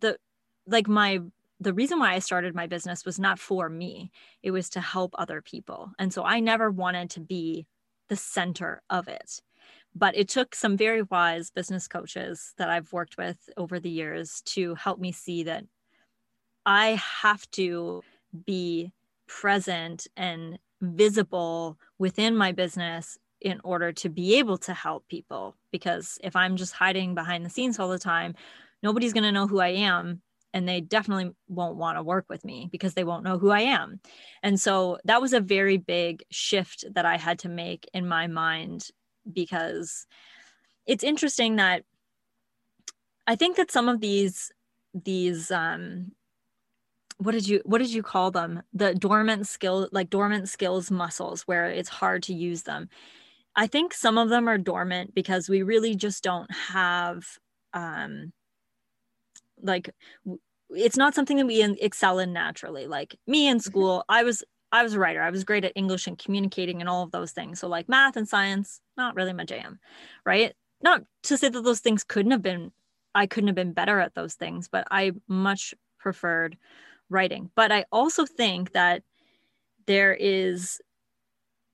[0.00, 0.18] the,
[0.66, 1.20] like, my,
[1.60, 4.10] the reason why I started my business was not for me,
[4.42, 5.92] it was to help other people.
[5.98, 7.66] And so I never wanted to be
[8.08, 9.40] the center of it.
[9.94, 14.42] But it took some very wise business coaches that I've worked with over the years
[14.46, 15.64] to help me see that
[16.66, 18.02] I have to
[18.44, 18.92] be
[19.28, 25.54] present and visible within my business in order to be able to help people.
[25.70, 28.34] Because if I'm just hiding behind the scenes all the time,
[28.82, 30.22] nobody's going to know who I am
[30.54, 33.62] and they definitely won't want to work with me because they won't know who I
[33.62, 34.00] am.
[34.42, 38.28] And so that was a very big shift that I had to make in my
[38.28, 38.88] mind
[39.30, 40.06] because
[40.86, 41.82] it's interesting that
[43.26, 44.52] I think that some of these
[44.94, 46.12] these um
[47.18, 51.42] what did you what did you call them the dormant skill like dormant skills muscles
[51.42, 52.88] where it's hard to use them
[53.56, 57.24] i think some of them are dormant because we really just don't have
[57.72, 58.32] um
[59.64, 59.90] like
[60.70, 62.86] it's not something that we excel in naturally.
[62.86, 63.62] Like me in mm-hmm.
[63.62, 65.22] school i was i was a writer.
[65.22, 67.58] I was great at english and communicating and all of those things.
[67.60, 69.78] So like math and science not really my jam
[70.24, 70.54] right?
[70.82, 72.72] Not to say that those things couldn't have been
[73.14, 76.56] i couldn't have been better at those things but i much preferred
[77.10, 77.50] writing.
[77.54, 79.02] But i also think that
[79.86, 80.80] there is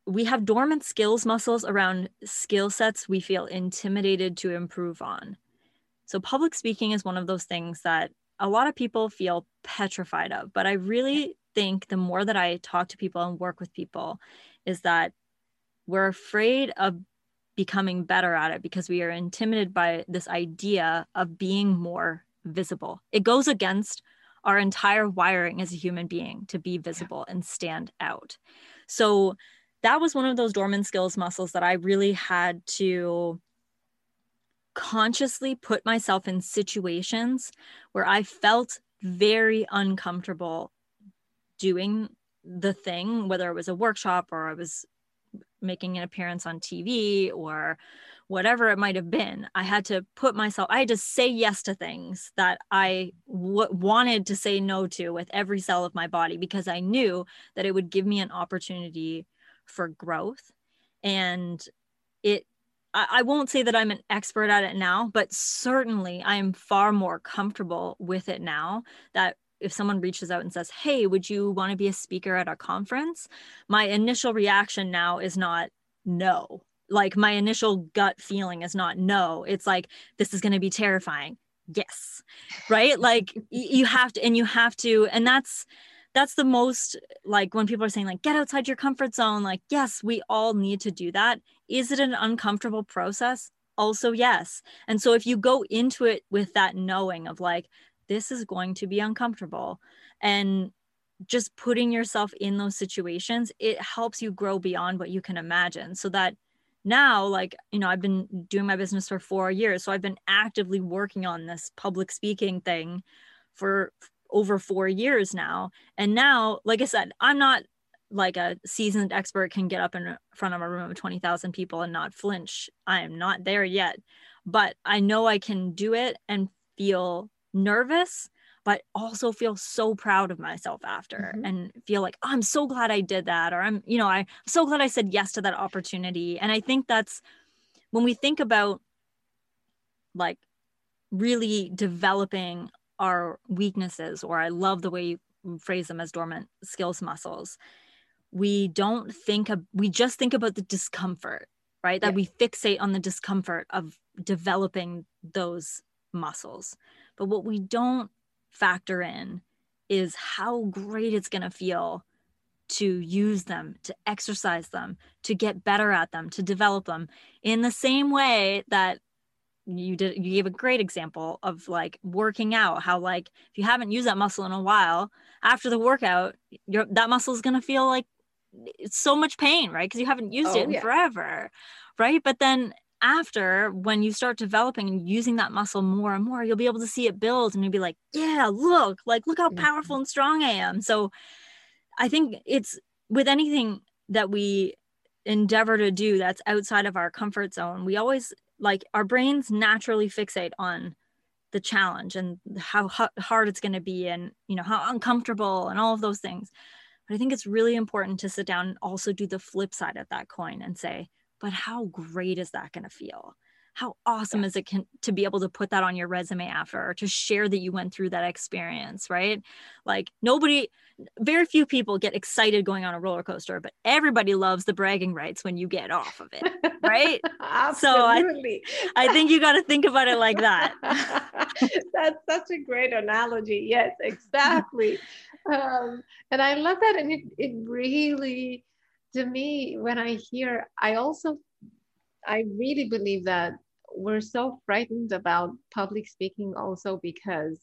[0.06, 5.36] we have dormant skills muscles around skill sets we feel intimidated to improve on
[6.10, 10.32] so, public speaking is one of those things that a lot of people feel petrified
[10.32, 10.52] of.
[10.52, 14.18] But I really think the more that I talk to people and work with people,
[14.66, 15.12] is that
[15.86, 16.96] we're afraid of
[17.54, 23.00] becoming better at it because we are intimidated by this idea of being more visible.
[23.12, 24.02] It goes against
[24.42, 28.36] our entire wiring as a human being to be visible and stand out.
[28.88, 29.36] So,
[29.84, 33.40] that was one of those dormant skills muscles that I really had to
[34.80, 37.52] consciously put myself in situations
[37.92, 40.72] where I felt very uncomfortable
[41.58, 42.08] doing
[42.42, 44.86] the thing, whether it was a workshop or I was
[45.60, 47.76] making an appearance on TV or
[48.26, 49.48] whatever it might have been.
[49.54, 53.68] I had to put myself, I had to say yes to things that I w-
[53.70, 57.66] wanted to say no to with every cell of my body because I knew that
[57.66, 59.26] it would give me an opportunity
[59.66, 60.50] for growth.
[61.02, 61.62] And
[62.22, 62.46] it
[62.94, 67.20] I won't say that I'm an expert at it now, but certainly I'm far more
[67.20, 68.82] comfortable with it now
[69.14, 72.34] that if someone reaches out and says, Hey, would you want to be a speaker
[72.34, 73.28] at a conference?
[73.68, 75.68] My initial reaction now is not
[76.04, 76.62] no.
[76.88, 79.44] Like my initial gut feeling is not no.
[79.44, 79.88] It's like,
[80.18, 81.36] this is going to be terrifying.
[81.74, 82.22] yes
[82.68, 85.66] right like you have to and you have to and that's
[86.14, 89.60] that's the most like when people are saying like get outside your comfort zone like
[89.70, 91.40] yes we all need to do that
[91.70, 93.50] is it an uncomfortable process?
[93.78, 94.60] Also yes.
[94.88, 97.66] And so if you go into it with that knowing of like
[98.08, 99.80] this is going to be uncomfortable
[100.20, 100.72] and
[101.26, 105.94] just putting yourself in those situations it helps you grow beyond what you can imagine.
[105.94, 106.34] So that
[106.82, 110.16] now like you know i've been doing my business for 4 years so i've been
[110.26, 113.02] actively working on this public speaking thing
[113.54, 113.92] for
[114.30, 115.70] over 4 years now.
[115.98, 117.64] And now like i said i'm not
[118.10, 121.82] like a seasoned expert can get up in front of a room of 20,000 people
[121.82, 122.68] and not flinch.
[122.86, 123.96] I am not there yet,
[124.44, 128.30] but I know I can do it and feel nervous
[128.64, 131.44] but also feel so proud of myself after mm-hmm.
[131.44, 134.26] and feel like oh, I'm so glad I did that or I'm you know I'm
[134.46, 137.22] so glad I said yes to that opportunity and I think that's
[137.90, 138.80] when we think about
[140.14, 140.38] like
[141.10, 145.18] really developing our weaknesses or I love the way you
[145.58, 147.56] phrase them as dormant skills muscles
[148.32, 151.48] we don't think of we just think about the discomfort
[151.82, 152.16] right that yeah.
[152.16, 155.04] we fixate on the discomfort of developing
[155.34, 156.76] those muscles
[157.16, 158.10] but what we don't
[158.50, 159.40] factor in
[159.88, 162.04] is how great it's going to feel
[162.70, 167.08] to use them, to exercise them, to get better at them, to develop them
[167.42, 169.00] in the same way that
[169.66, 173.62] you did you gave a great example of like working out how like if you
[173.62, 175.12] haven't used that muscle in a while
[175.42, 176.34] after the workout
[176.66, 178.06] your that muscle is going to feel like
[178.90, 179.88] so much pain right?
[179.88, 180.80] Because you haven't used oh, it in yeah.
[180.80, 181.50] forever
[181.98, 182.22] right?
[182.22, 182.72] But then
[183.02, 186.80] after when you start developing and using that muscle more and more you'll be able
[186.80, 189.64] to see it build and you'll be like yeah look like look how mm-hmm.
[189.64, 190.82] powerful and strong i am.
[190.82, 191.10] So
[191.98, 192.78] i think it's
[193.08, 193.80] with anything
[194.10, 194.74] that we
[195.24, 200.08] endeavor to do that's outside of our comfort zone we always like our brains naturally
[200.08, 200.94] fixate on
[201.52, 202.88] the challenge and how
[203.18, 206.50] hard it's going to be and you know how uncomfortable and all of those things
[207.10, 209.96] but i think it's really important to sit down and also do the flip side
[209.96, 211.08] of that coin and say
[211.40, 213.34] but how great is that going to feel?
[213.74, 214.46] How awesome yeah.
[214.46, 217.06] is it can, to be able to put that on your resume after or to
[217.06, 219.42] share that you went through that experience, right?
[219.84, 220.68] Like nobody,
[221.18, 225.14] very few people get excited going on a roller coaster, but everybody loves the bragging
[225.14, 226.52] rights when you get off of it,
[226.82, 227.20] right?
[227.40, 228.62] Absolutely.
[228.70, 230.74] So I, I think you got to think about it like that.
[231.94, 233.66] That's such a great analogy.
[233.68, 234.98] Yes, exactly.
[235.52, 236.96] um, and I love that.
[236.98, 238.64] And it, it really,
[239.14, 241.38] to me, when I hear, I also,
[242.26, 243.54] I really believe that
[243.92, 247.60] we're so frightened about public speaking also because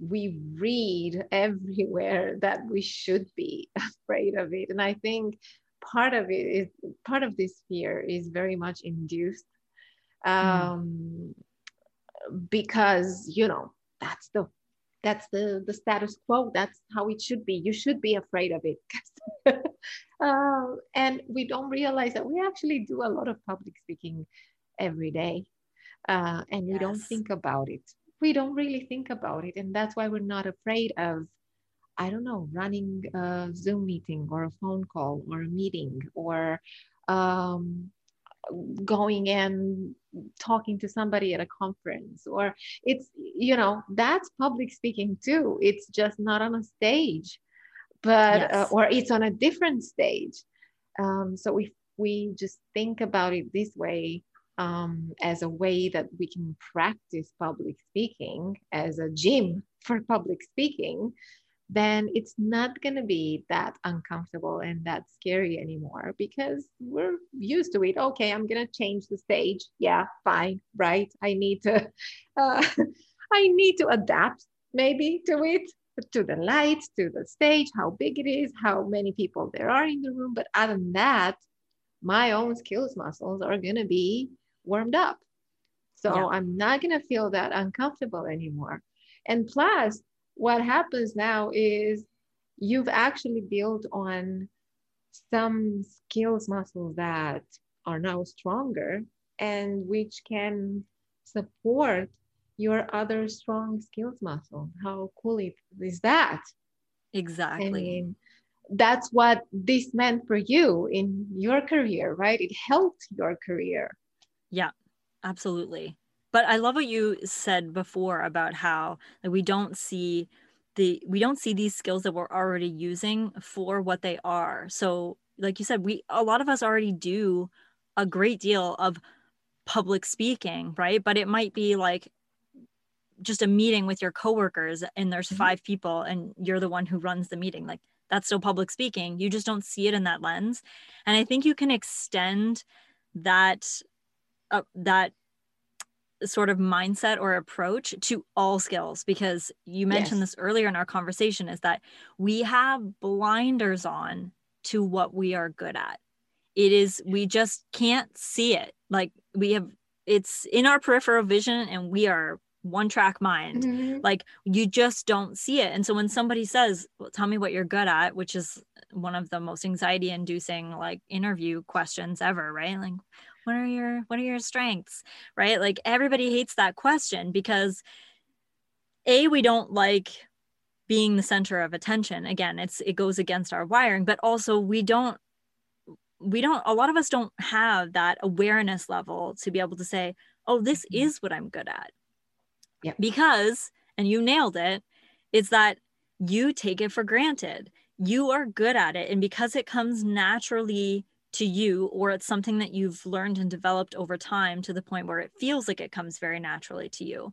[0.00, 4.70] we read everywhere that we should be afraid of it.
[4.70, 5.38] And I think
[5.92, 6.68] part of it is
[7.06, 9.46] part of this fear is very much induced
[10.24, 10.30] hmm.
[10.30, 11.34] um,
[12.30, 12.50] mm.
[12.50, 14.46] because, you know, that's the
[15.02, 18.62] that's the the status quo that's how it should be you should be afraid of
[18.64, 18.78] it
[20.22, 24.26] uh, and we don't realize that we actually do a lot of public speaking
[24.78, 25.44] every day.
[26.08, 27.82] Uh, and we don't think about it.
[28.20, 29.54] We don't really think about it.
[29.56, 31.26] And that's why we're not afraid of
[31.98, 36.58] i don't know running a zoom meeting or a phone call or a meeting or
[37.08, 37.90] um,
[38.84, 39.94] going and
[40.38, 42.54] talking to somebody at a conference or
[42.84, 45.58] it's you know that's public speaking too.
[45.62, 47.38] It's just not on a stage
[48.02, 48.54] but uh, yes.
[48.54, 50.42] uh, or it's on a different stage
[51.00, 54.22] um, so if we just think about it this way
[54.58, 60.42] um, as a way that we can practice public speaking as a gym for public
[60.42, 61.12] speaking
[61.72, 67.72] then it's not going to be that uncomfortable and that scary anymore because we're used
[67.72, 67.96] to it.
[67.96, 69.64] Okay, I'm going to change the stage.
[69.78, 71.10] Yeah, fine, right?
[71.22, 71.76] I need to,
[72.40, 72.62] uh,
[73.32, 74.44] I need to adapt
[74.74, 75.70] maybe to it,
[76.12, 79.84] to the lights, to the stage, how big it is, how many people there are
[79.84, 80.34] in the room.
[80.34, 81.36] But other than that,
[82.02, 84.30] my own skills muscles are going to be
[84.64, 85.18] warmed up.
[85.96, 86.26] So yeah.
[86.26, 88.82] I'm not going to feel that uncomfortable anymore.
[89.26, 90.02] And plus,
[90.34, 92.04] what happens now is
[92.58, 94.48] you've actually built on
[95.32, 97.42] some skills muscles that
[97.86, 99.02] are now stronger
[99.38, 100.84] and which can
[101.24, 102.08] support
[102.56, 104.70] your other strong skills muscle.
[104.82, 105.38] How cool
[105.80, 106.40] is that?
[107.12, 107.66] Exactly.
[107.66, 108.16] I mean,
[108.70, 112.40] that's what this meant for you in your career, right?
[112.40, 113.90] It helped your career.
[114.50, 114.70] Yeah,
[115.24, 115.96] absolutely
[116.32, 120.28] but i love what you said before about how like, we don't see
[120.74, 125.16] the we don't see these skills that we're already using for what they are so
[125.38, 127.48] like you said we a lot of us already do
[127.96, 128.98] a great deal of
[129.66, 132.10] public speaking right but it might be like
[133.22, 135.36] just a meeting with your coworkers and there's Mhm.
[135.36, 139.18] five people and you're the one who runs the meeting like that's still public speaking.
[139.20, 140.62] You just don't see it in that lens.
[141.06, 142.64] And i think you can extend
[143.14, 143.66] that
[144.50, 145.12] uh, that
[146.24, 150.22] sort of mindset or approach to all skills because you mentioned Yes.
[150.22, 151.82] this earlier in our conversation is that
[152.16, 155.98] we have blinders on to what we are good at.
[156.56, 158.74] It is we just can't see it.
[158.90, 159.70] Like we have
[160.06, 163.62] it's in our peripheral vision and we are one track mind.
[163.64, 164.00] Mhm.
[164.04, 165.72] like you just don't see it.
[165.72, 169.14] And so when somebody says well, tell me what you're good at which is one
[169.14, 172.78] of the most anxiety inducing like interview questions ever right?
[172.78, 172.94] Like
[173.44, 175.02] what are your what are your strengths?
[175.36, 175.60] Right?
[175.60, 177.82] Like everybody hates that question because
[179.06, 180.08] a we don't like
[180.88, 182.26] being the center of attention.
[182.26, 185.18] Again it's it goes against our wiring but also we don't
[186.20, 189.84] we don't a lot of us don't have that awareness level to be able to
[189.84, 190.14] say
[190.46, 191.02] oh this Mhm.
[191.04, 191.90] is what i'm good at
[192.82, 192.98] Yep.
[193.00, 194.82] because and you nailed it
[195.32, 195.78] it's that
[196.18, 201.06] you take it for granted you are good at it and because it comes naturally
[201.32, 205.06] to you or it's something that you've learned and developed over time to the point
[205.06, 207.32] where it feels like it comes very naturally to you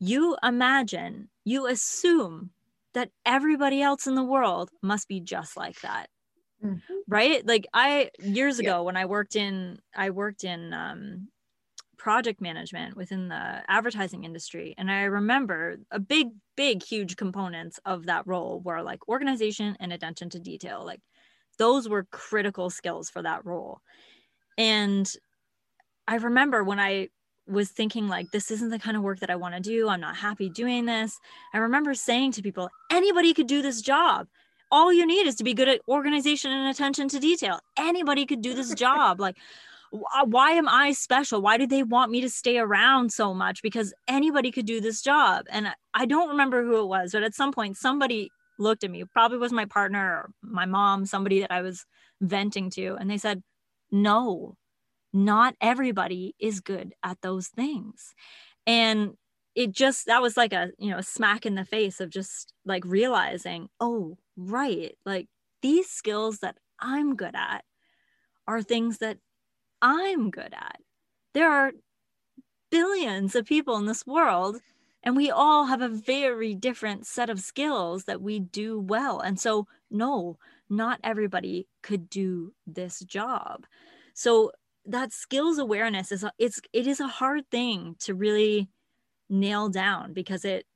[0.00, 2.50] you imagine you assume
[2.94, 6.10] that everybody else in the world must be just like that
[6.60, 7.04] Mhm.
[7.06, 8.72] right like i years Yeah.
[8.72, 11.28] ago when i worked in i worked in um,
[12.04, 18.06] project management within the advertising industry and i remember a big big huge components of
[18.06, 20.84] that role were like organization and attention to detail.
[20.84, 21.00] Like
[21.58, 23.80] those were critical skills for that role.
[24.56, 25.10] And
[26.06, 27.08] i remember when i
[27.46, 29.88] was thinking like this isn't the kind of work that i want to do.
[29.88, 31.18] I'm not happy doing this.
[31.52, 34.28] I remember saying to people anybody could do this job.
[34.70, 37.60] All you need is to be good at organization and attention to detail.
[37.76, 39.20] Anybody could do this job.
[39.20, 39.36] Like
[40.26, 41.40] why am i special?
[41.42, 43.62] Why do they want me to stay around so much?
[43.62, 45.46] Because anybody could do this job.
[45.50, 49.04] And I- don't remember who it was but at some point somebody looked at me.
[49.12, 51.84] Probably was my partner or my mom somebody that i was
[52.20, 53.42] venting to and they said
[53.92, 54.56] no
[55.12, 58.14] not everybody is good at those things.
[58.66, 59.12] And
[59.54, 62.52] it just that was like a you know a smack in the face of just
[62.66, 65.28] like realizing oh right like
[65.62, 67.64] these skills that i'm good at
[68.48, 69.18] are things that
[69.84, 70.80] i'm good at.
[71.34, 71.72] There are
[72.70, 74.56] billions of people in this world
[75.02, 79.20] and we all have a very different set of skills that we do well.
[79.20, 80.38] And so no
[80.70, 83.66] not everybody could do this job.
[84.14, 84.52] So
[84.86, 88.70] that skills awareness is a, it's it is a hard thing to really
[89.28, 90.66] nail down because it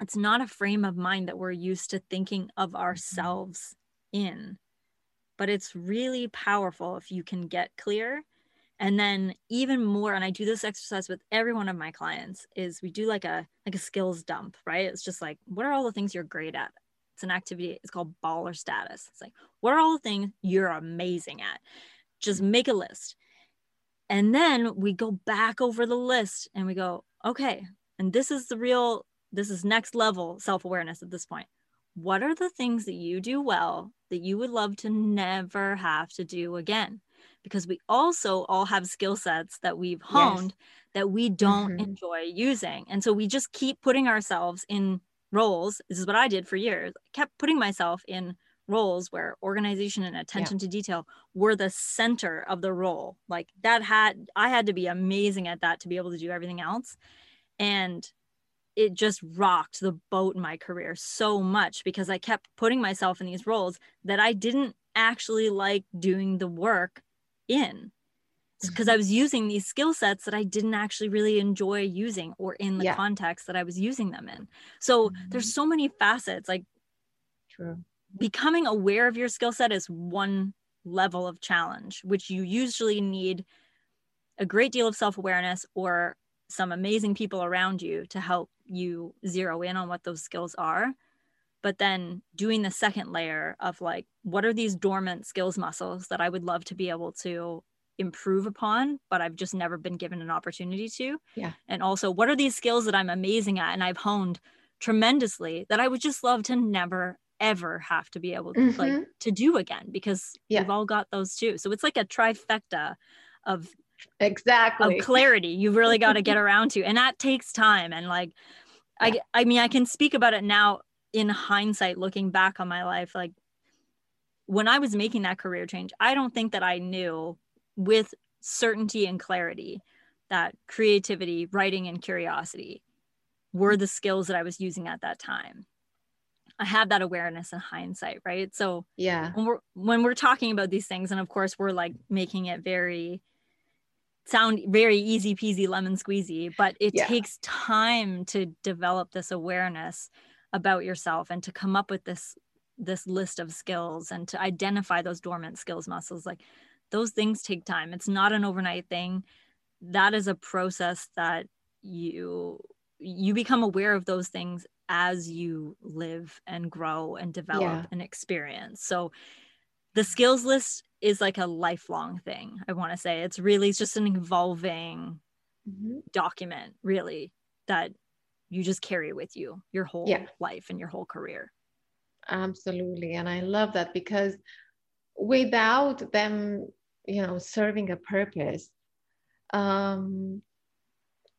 [0.00, 2.82] it's not a frame of mind that we're used to thinking of mm-hmm.
[2.82, 3.74] ourselves
[4.12, 4.58] in
[5.38, 8.22] but it's really powerful if you can get clear.
[8.80, 12.46] And then even more and i do this exercise with every one of my clients
[12.54, 14.86] is we do like a like a skills dump right?
[14.86, 16.70] It's just like what are all the things you're great at?
[17.14, 19.08] It's an activity it's called baller status.
[19.10, 21.60] It's like what are all the things you're amazing at?
[22.20, 23.16] Just make a list.
[24.10, 27.66] And then we go back over the list and we go okay
[27.98, 31.46] and this is the real this is next level self-awareness at this point
[32.02, 36.08] what are the things that you do well that you would love to never have
[36.10, 37.00] to do again?
[37.42, 40.54] Because we also all have skill sets that we've honed
[40.94, 41.78] that we don't Mhm.
[41.78, 42.84] enjoy using.
[42.88, 45.00] And so we just keep putting ourselves in
[45.32, 45.80] roles.
[45.88, 46.92] This is what i did for years.
[46.96, 48.36] I kept putting myself in
[48.66, 53.16] roles where organization and attention to detail were the center of the role.
[53.28, 56.30] Like that had i had to be amazing at that to be able to do
[56.30, 56.96] everything else.
[57.58, 58.10] And
[58.78, 63.20] it just rocked the boat in my career so much because I kept putting myself
[63.20, 67.02] in these roles that I didn't actually like doing the work
[67.48, 67.90] in
[68.62, 68.90] because mm-hmm.
[68.90, 72.78] I was using these skill sets that I didn't actually really enjoy using or in
[72.78, 72.94] the Yeah.
[72.94, 74.46] context that I was using them in.
[74.78, 75.50] So there's mm-hmm.
[75.50, 76.64] so many facets like
[77.50, 77.78] True.
[78.16, 80.54] becoming aware of your skill set is one
[80.84, 83.44] level of challenge, which you usually need
[84.38, 86.14] a great deal of self awareness or
[86.48, 90.94] some amazing people around you to help you zero in on what those skills are.
[91.62, 96.20] But then doing the second layer of like, what are these dormant skills muscles that
[96.20, 97.64] I would love to be able to
[97.98, 101.18] improve upon, but I've just never been given an opportunity to?
[101.34, 101.54] Yeah.
[101.66, 104.40] And also, what are these skills that I'm amazing at and I've honed
[104.80, 108.96] tremendously that I would just love to never ever have to be able to like
[108.96, 109.06] Mhm.
[109.20, 110.64] to do again because Yeah.
[110.64, 111.58] we've all got those too.
[111.58, 112.96] So it's like a trifecta
[113.44, 113.68] of
[114.20, 114.98] Exactly.
[114.98, 118.30] of clarity you've really got to get around to and that takes time and like
[119.00, 120.80] I I mean I can speak about it now
[121.12, 123.32] in hindsight looking back on my life like
[124.46, 127.38] when I was making that career change I don't think that I knew
[127.76, 129.80] with certainty and clarity
[130.30, 132.82] that creativity writing and curiosity
[133.52, 135.66] were the skills that I was using at that time.
[136.58, 138.54] I have that awareness and hindsight, right?
[138.54, 141.94] So yeah, when we're when we're talking about these things, and of course we're like
[142.10, 143.20] making it very
[144.28, 147.06] sound very easy peasy lemon squeezy, but it yeah.
[147.06, 150.10] takes time to develop this awareness
[150.52, 152.36] about yourself and to come up with this
[152.78, 156.40] this list of skills and to identify those dormant skills muscles like
[156.90, 159.24] those things take time it's not an overnight thing
[159.82, 161.46] that is a process that
[161.82, 162.60] you
[163.00, 167.84] you become aware of those things as you live and grow and develop yeah.
[167.90, 169.10] and experience so
[169.94, 173.96] the skills list is like a lifelong thing i want to say it's really just
[173.96, 175.18] an evolving
[175.68, 175.98] mm-hmm.
[176.12, 177.32] document really
[177.66, 177.92] that
[178.50, 180.26] you just carry with you your whole yeah.
[180.40, 181.52] life and your whole career
[182.28, 184.36] absolutely and i love that because
[185.16, 186.66] without them
[187.06, 188.70] you know serving a purpose
[189.52, 190.42] um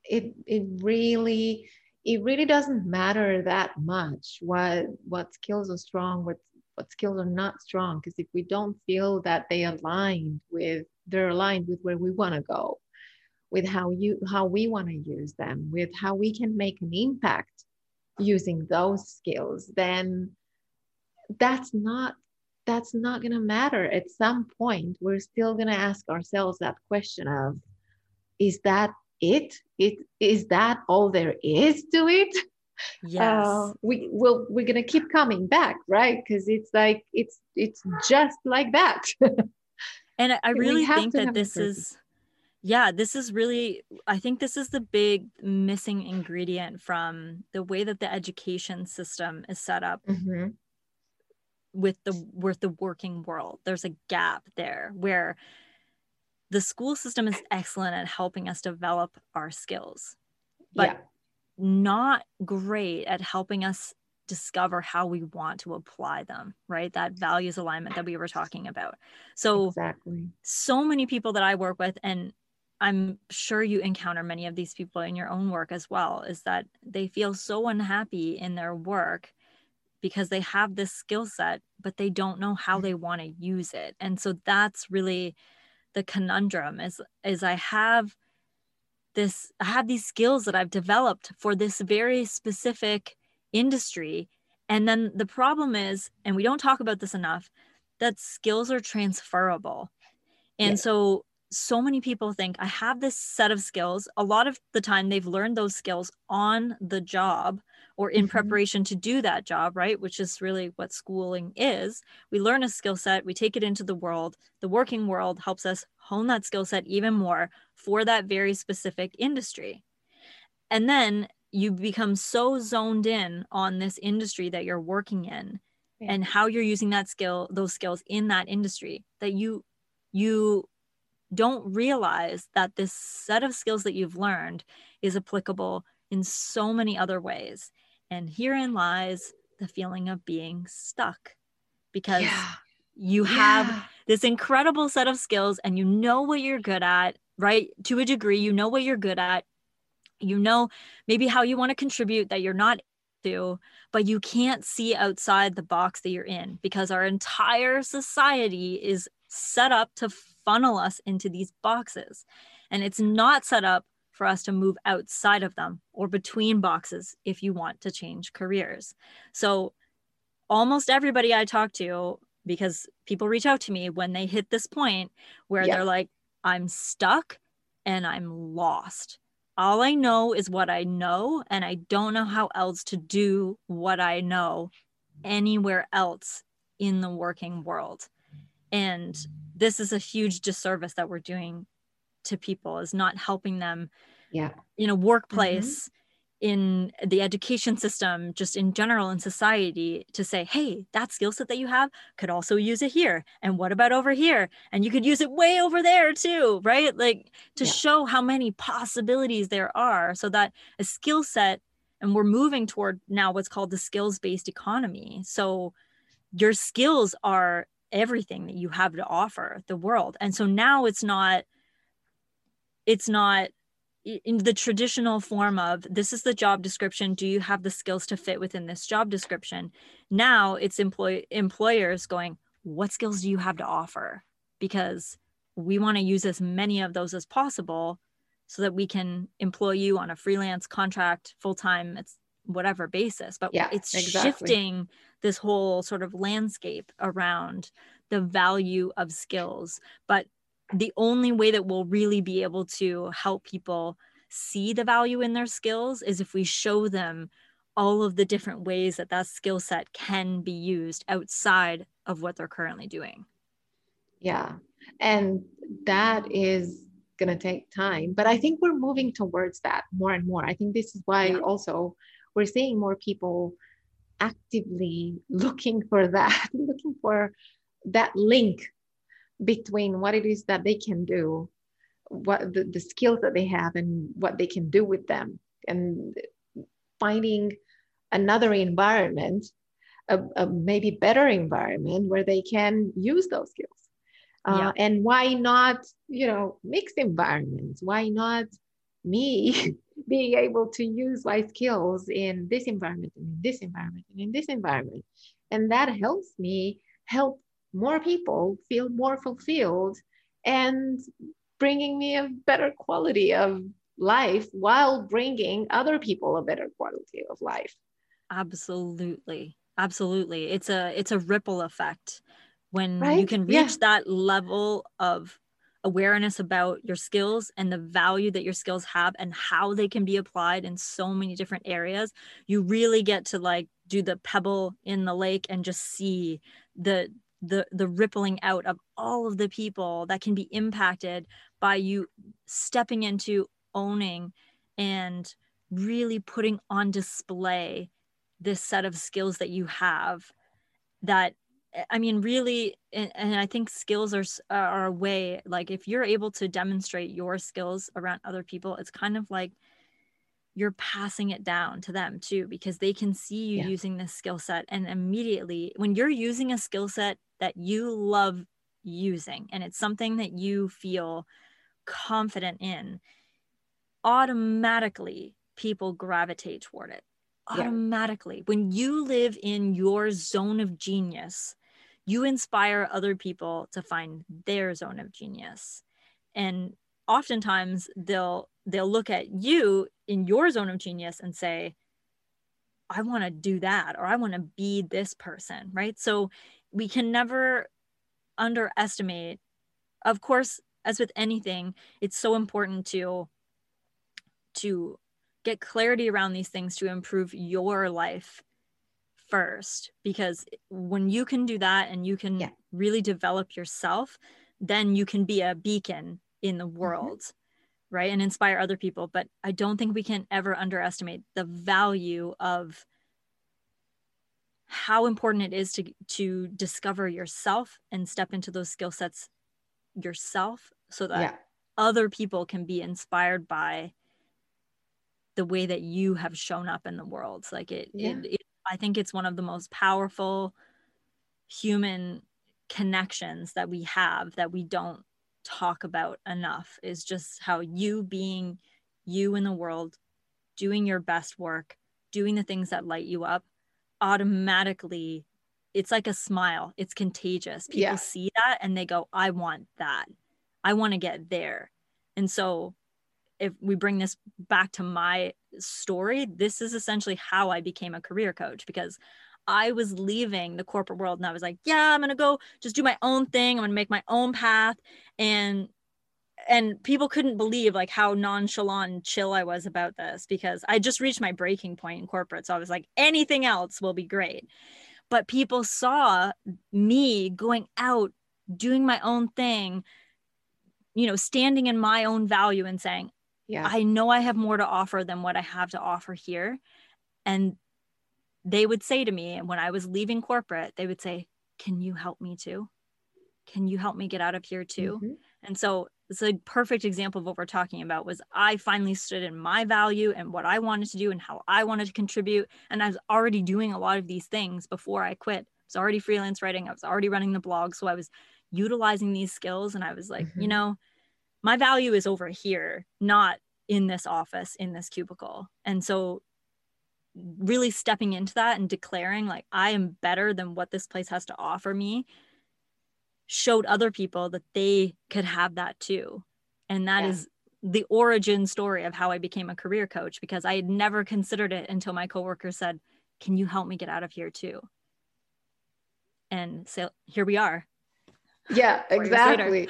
[0.04, 1.70] it it really
[2.06, 6.38] it really doesn't matter that much what what skills are strong what
[6.80, 11.30] what skills are not strong because if we don't feel that they aligned with they're
[11.30, 12.80] aligned with where we want to go
[13.52, 16.92] with how you how we want to use them with how we can make an
[16.94, 17.66] impact
[18.18, 20.32] using those skills then
[21.38, 22.16] that's not
[22.70, 23.86] that's not going to matter.
[23.86, 27.58] At some point we're still going to ask ourselves that question of
[28.38, 29.56] is that it?
[29.80, 32.36] It is that all there is to it
[33.04, 33.46] yes.
[33.48, 36.20] Uh, we will we're going to keep coming back right?
[36.26, 39.04] Because it's like it's it's just like that.
[40.20, 41.98] And i really think that this is
[42.62, 47.86] yeah this is really i think this is the big missing ingredient from the way
[47.86, 50.48] that the education system is set up mm-hmm.
[51.72, 53.60] with the with the working world.
[53.64, 55.38] There's a gap there where
[56.52, 60.18] the school system is excellent at helping us develop our skills.
[60.74, 60.98] But yeah.
[61.60, 63.94] Not great at helping us
[64.28, 66.94] discover how we want to apply them right?
[66.94, 68.96] That values alignment that we were talking about.
[69.36, 70.30] So exactly.
[70.44, 72.32] so many people that i work with and
[72.82, 76.44] I'm sure you encounter many of these people in your own work as well, is
[76.44, 79.34] that they feel so unhappy in their work
[80.02, 83.74] because they have this skill set, but they don't know how they want to use
[83.74, 83.96] it.
[84.00, 85.36] And so that's really
[85.94, 88.16] the conundrum is is I have
[89.16, 93.16] this I have these skills that I've developed for this very specific
[93.52, 94.30] industry.
[94.68, 97.50] And then the problem is, and we don't talk about this enough,
[98.00, 99.90] that skills are transferable.
[100.60, 100.76] And yeah.
[100.76, 104.08] so so many people think I have this set of skills.
[104.18, 107.62] A lot of the time, they've learned those skills on the job
[107.98, 108.32] or in mm-hmm.
[108.32, 110.00] preparation to do that job, right?
[110.00, 112.02] Which is really what schooling is.
[112.32, 114.38] We learn a skill set, we take it into the world.
[114.62, 119.16] The working world helps us hone that skill set even more for that very specific
[119.20, 119.84] industry.
[120.72, 125.60] And then you become so zoned in on this industry that you're working in
[126.00, 126.12] yeah.
[126.12, 129.64] and how you're using that skill those skills in that industry that you
[130.12, 130.64] you
[131.34, 134.64] don't realize that this set of skills that you've learned
[135.02, 137.72] is applicable in so many other ways.
[138.10, 141.36] And herein lies the feeling of being stuck
[141.92, 142.54] because yeah.
[142.96, 143.84] you have yeah.
[144.08, 147.70] this incredible set of skills and you know what you're good at, right?
[147.86, 149.46] To a degree, you know what you're good at.
[150.20, 150.70] You know
[151.08, 152.80] maybe how you want to contribute that you're not
[153.24, 153.60] to,
[153.92, 159.08] but you can't see outside the box that you're in because our entire society is
[159.28, 160.10] set up to
[160.50, 162.26] funnel us into these boxes.
[162.72, 167.16] And it's not set up for us to move outside of them or between boxes
[167.24, 168.96] if you want to change careers.
[169.32, 169.74] So,
[170.50, 174.66] almost everybody I talk to, because people reach out to me when they hit this
[174.66, 175.12] point
[175.50, 175.76] where yeah.
[175.76, 176.10] they're like,
[176.44, 177.38] I'm stuck
[177.86, 179.20] and I'm lost.
[179.56, 183.60] All I know is what I know, and I don't know how else to do
[183.68, 184.72] what I know
[185.24, 186.44] anywhere else
[186.80, 188.08] in the working world.
[188.72, 189.18] And
[189.56, 191.66] this is a huge disservice that we're doing
[192.26, 193.90] to people is not helping them
[194.32, 194.52] yeah.
[194.78, 195.90] in a workplace
[196.42, 196.50] mm-hmm.
[196.50, 201.48] in the education system just in general in society to say hey that skill set
[201.48, 203.24] that you have could also use it here.
[203.42, 204.50] And what about over here?
[204.72, 206.96] And you could use it way over there too right?
[206.96, 207.72] Like to yeah.
[207.72, 211.62] show how many possibilities there are so that a skill set
[212.02, 215.22] and we're moving toward now what's called the skills based economy.
[215.26, 215.74] So
[216.32, 220.18] your skills are everything that you have to offer the world.
[220.20, 221.44] And so now it's not
[222.86, 223.50] it's not
[224.06, 227.14] in the traditional form of this is the job description.
[227.14, 229.72] Do you have the skills to fit within this job description?
[230.10, 234.24] Now it's employ employers going what skills do you have to offer?
[234.60, 235.18] Because
[235.56, 238.00] we want to use as many of those as possible
[238.48, 242.00] so that we can employ you on a freelance contract full time
[242.46, 244.32] whatever basis but yeah, it's exactly.
[244.32, 244.88] shifting
[245.22, 247.72] this whole sort of landscape around
[248.10, 250.26] the value of skills but
[250.74, 253.98] the only way that we'll really be able to help people
[254.30, 257.30] see the value in their skills is if we show them
[257.76, 262.36] all of the different ways that that skill set can be used outside of what
[262.36, 263.26] they're currently doing.
[264.20, 264.54] Yeah.
[265.00, 265.44] And
[265.86, 266.86] that is
[267.18, 270.46] going to take time, but I think we're moving towards that more and more.
[270.46, 271.38] I think this is why yeah.
[271.38, 271.96] also
[272.36, 273.54] we're seeing more people
[274.20, 277.32] actively looking for that, looking for
[277.86, 278.62] that link
[279.44, 281.50] between what it is that they can do
[282.10, 285.40] what the, the skills that they have and what they can do with them.
[285.68, 286.16] And
[287.00, 287.54] finding
[288.12, 289.46] another environment
[290.10, 293.70] a, a maybe better environment where they can use those skills.
[294.46, 294.72] Uh, yeah.
[294.78, 297.82] and why not you know mixed environments?
[297.84, 298.46] Why not
[299.06, 299.76] me
[300.10, 304.32] being able to use my skills in this environment and in this environment and in
[304.32, 305.06] this environment
[305.52, 307.40] and that helps me help
[307.74, 309.98] more people feel more fulfilled
[310.46, 311.00] and
[311.60, 313.62] bringing me a better quality of
[313.98, 317.76] life while bringing other people a better quality of life
[318.32, 322.22] absolutely absolutely it's a it's a ripple effect
[322.72, 323.20] when right?
[323.20, 323.76] you can reach yeah.
[323.82, 325.38] that level of
[325.84, 330.04] awareness about your skills and the value that your skills have and how they can
[330.04, 332.12] be applied in so many different areas
[332.48, 336.42] you really get to like do the pebble in the lake and just see
[336.76, 337.10] the
[337.42, 341.26] the the rippling out of all of the people that can be impacted
[341.62, 342.08] by you
[342.46, 344.34] stepping into owning
[344.78, 345.36] and
[345.72, 347.90] really putting on display
[348.42, 350.32] this set of skills that you have
[351.02, 351.34] that
[351.90, 356.04] i mean really and, and i think skills are are a way like if you're
[356.04, 359.52] able to demonstrate your skills around other people it's kind of like
[360.56, 363.68] you're passing it down to them too because they can see you yeah.
[363.68, 368.44] using this skill set and immediately when you're using a skill set that you love
[368.84, 371.26] using and it's something that you feel
[371.90, 373.00] confident in,
[374.04, 377.04] automatically people gravitate toward it.
[377.50, 378.38] Automatically.
[378.38, 378.44] Yeah.
[378.46, 381.56] When you live in your zone of genius,
[382.10, 385.84] you inspire other people to find their zone of genius.
[386.34, 386.74] And
[387.08, 391.76] oftentimes they'll they'll look at you in your zone of genius and say,
[392.90, 395.98] I want to do that or I want to be this person, right?
[396.00, 396.32] So
[396.72, 397.68] we can never
[398.38, 399.40] underestimate
[400.06, 403.28] of course as with anything it's so important to
[404.54, 404.98] to
[405.44, 408.42] get clarity around these things to improve your life
[409.30, 412.50] first because when you can do that and you can yeah.
[412.72, 414.18] really develop yourself
[414.60, 416.78] then you can be a beacon in the mm-hmm.
[416.78, 417.96] world mm-hmm.
[417.96, 422.34] right and inspire other people but i don't think we can ever underestimate the value
[422.40, 422.86] of
[424.66, 429.30] how important it is to to discover yourself and step into those skill sets
[429.96, 431.36] yourself so that yeah.
[431.78, 433.92] other people can be inspired by
[435.36, 438.10] the way that you have shown up in the world like it, yeah.
[438.10, 440.54] it, it i think it's one of the most powerful
[441.48, 442.22] human
[442.70, 445.04] connections that we have that we don't
[445.44, 448.58] talk about enough is just how you being
[449.06, 449.98] you in the world
[450.58, 451.76] doing your best work
[452.12, 453.44] doing the things that light you up
[454.02, 455.26] automatically
[455.74, 456.74] it's like a smile.
[456.78, 457.68] It's contagious.
[457.68, 457.96] People yeah.
[457.96, 460.06] see that and they go i want that.
[460.64, 461.72] I want to get there.
[462.18, 462.74] And so
[463.40, 464.18] if we bring this
[464.48, 469.00] back to my story this is essentially how i became a career coach because
[469.48, 472.40] i was leaving the corporate world and i was like yeah i'm going to go
[472.62, 474.78] just do my own thing i'm going to make my own path
[475.18, 475.70] and
[476.48, 480.80] and people couldn't believe like how nonchalant and chill I was about this because I
[480.80, 482.46] just reached my breaking point in corporate.
[482.46, 484.48] So I was like, anything else will be great.
[485.10, 486.32] But people saw
[486.72, 488.12] me going out,
[488.56, 489.84] doing my own thing,
[490.94, 493.12] you know, standing in my own value and saying,
[493.50, 493.68] yeah.
[493.70, 496.58] I know I have more to offer than what I have to offer here.
[497.26, 497.58] And
[498.46, 501.28] they would say to me, and when I was leaving corporate, they would say,
[501.58, 502.70] Can you help me too?
[503.48, 505.02] Can you help me get out of here too?
[505.04, 505.14] Mm-hmm.
[505.44, 509.24] And so it's a perfect example of what we're talking about was i finally stood
[509.24, 512.48] in my value and what i wanted to do and how i wanted to contribute
[512.70, 515.76] and i was already doing a lot of these things before i quit i was
[515.76, 518.10] already freelance writing i was already running the blog so i was
[518.52, 520.42] utilizing these skills and i was like mm-hmm.
[520.42, 520.76] you know
[521.44, 523.38] my value is over here not
[523.68, 526.22] in this office in this cubicle and so
[527.40, 531.26] really stepping into that and declaring like i am better than what this place has
[531.26, 532.06] to offer me
[533.28, 536.24] showed other people that they could have that too
[536.70, 537.10] and that yeah.
[537.10, 537.28] is
[537.62, 541.52] the origin story of how I became a career coach because I had never considered
[541.52, 542.80] it until my coworker said,
[543.20, 544.62] "Can you help me get out of here too?"
[546.32, 547.68] And so here we are.
[548.52, 549.70] Yeah, exactly.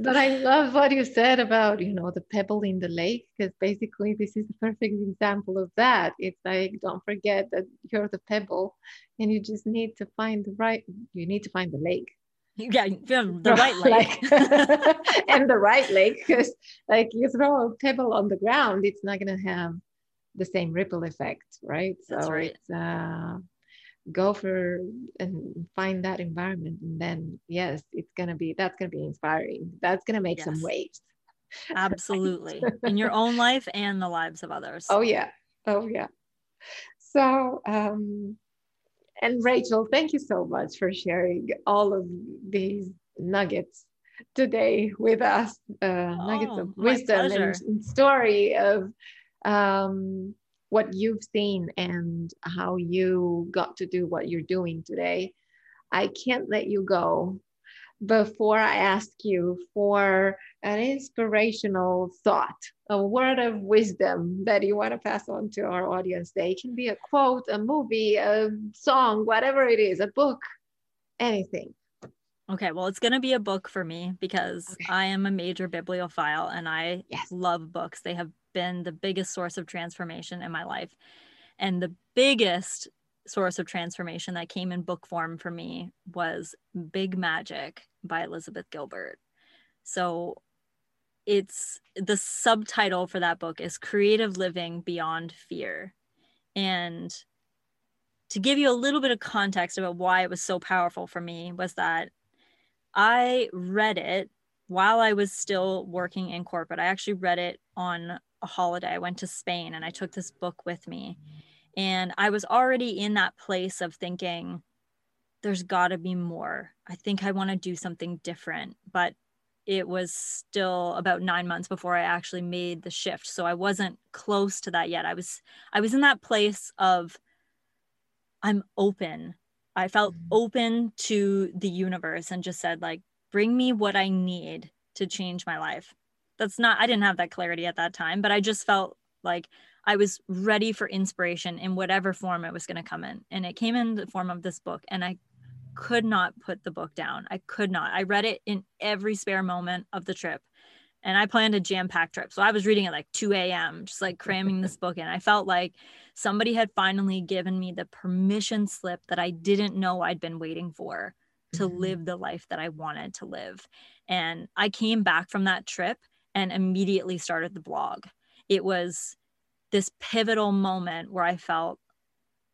[0.00, 3.52] but I love what you said about, you know, the pebble in the lake, because
[3.60, 6.14] basically this is the perfect example of that.
[6.18, 8.76] It's like, don't forget that you're the pebble
[9.18, 12.10] and you just need to find the right, you need to find the lake.
[12.56, 14.18] Yeah, the right lake.
[15.28, 16.54] and the right lake, because
[16.88, 19.72] like you throw a pebble on the ground, it's not going to have
[20.34, 21.96] the same ripple effect, right?
[22.08, 22.50] That's so right.
[22.50, 23.38] it's, uh,
[24.12, 24.80] go for
[25.18, 29.72] and find that environment and then yes it's gonna be that's gonna be inspiring.
[29.82, 30.44] That's gonna make yes.
[30.44, 31.00] some waves.
[31.74, 32.62] Absolutely.
[32.84, 34.86] In your own life and the lives of others.
[34.90, 35.30] Oh yeah.
[35.66, 36.08] Oh yeah.
[36.98, 38.36] So um
[39.22, 42.04] and rachel thank you so much for sharing all of
[42.48, 43.86] these nuggets
[44.34, 48.92] today with us uh, oh, nuggets of wisdom and, and story of
[49.44, 50.34] um
[50.68, 55.32] what you've seen and how you got to do what you're doing today.
[55.92, 57.40] I can't let you go
[58.04, 62.56] before I ask you for an inspirational thought,
[62.90, 66.52] a word of wisdom that you want to pass on to our audience today.
[66.52, 70.40] It can be a quote, a movie, a song, whatever it is, a book,
[71.18, 71.72] anything.
[72.48, 74.92] Okay, well, it's going to be a book for me because okay.
[74.92, 77.26] I am a major bibliophile and I yes.
[77.32, 78.02] love books.
[78.02, 80.88] They have been the biggest source of transformation in my life.
[81.58, 82.88] And the biggest
[83.26, 86.54] source of transformation that came in book form for me was
[86.90, 89.18] Big Magic by Elizabeth Gilbert.
[89.84, 90.36] So
[91.26, 95.92] it's the subtitle for that book is Creative Living Beyond Fear.
[96.54, 97.14] And
[98.30, 101.20] to give you a little bit of context about why it was so powerful for
[101.20, 102.08] me was that
[102.94, 104.30] I read it
[104.68, 106.80] while I was still working in corporate.
[106.80, 108.88] I actually read it on a holiday.
[108.88, 111.18] I went to Spain and I took this book with me.
[111.76, 114.62] And I was already in that place of thinking,
[115.42, 116.70] there's got to be more.
[116.88, 118.76] I think I want to do something different.
[118.90, 119.14] But
[119.66, 123.26] it was still about nine months before I actually made the shift.
[123.26, 125.04] So I wasn't close to that yet.
[125.04, 127.16] I was I was in that place of
[128.42, 129.34] I'm open
[129.76, 130.28] I felt mm-hmm.
[130.32, 135.44] open to the universe and just said, like, bring me what I need to change
[135.46, 135.94] my life.
[136.38, 139.48] That's not, I didn't have that clarity at that time, but I just felt like
[139.84, 143.24] I was ready for inspiration in whatever form it was going to come in.
[143.30, 144.82] And it came in the form of this book.
[144.88, 145.18] And I
[145.74, 147.26] could not put the book down.
[147.30, 147.92] I could not.
[147.92, 150.40] I read it in every spare moment of the trip
[151.06, 152.32] and I planned a jam packed trip.
[152.32, 155.06] So I was reading at like 2 a.m., just like cramming this book in.
[155.06, 155.74] I felt like
[156.14, 160.72] somebody had finally given me the permission slip that I didn't know I'd been waiting
[160.72, 161.14] for
[161.52, 161.78] to mm-hmm.
[161.78, 163.68] live the life that I wanted to live.
[164.08, 165.96] And I came back from that trip
[166.36, 168.04] and immediately started the blog.
[168.46, 169.16] It was
[169.72, 171.80] this pivotal moment where I felt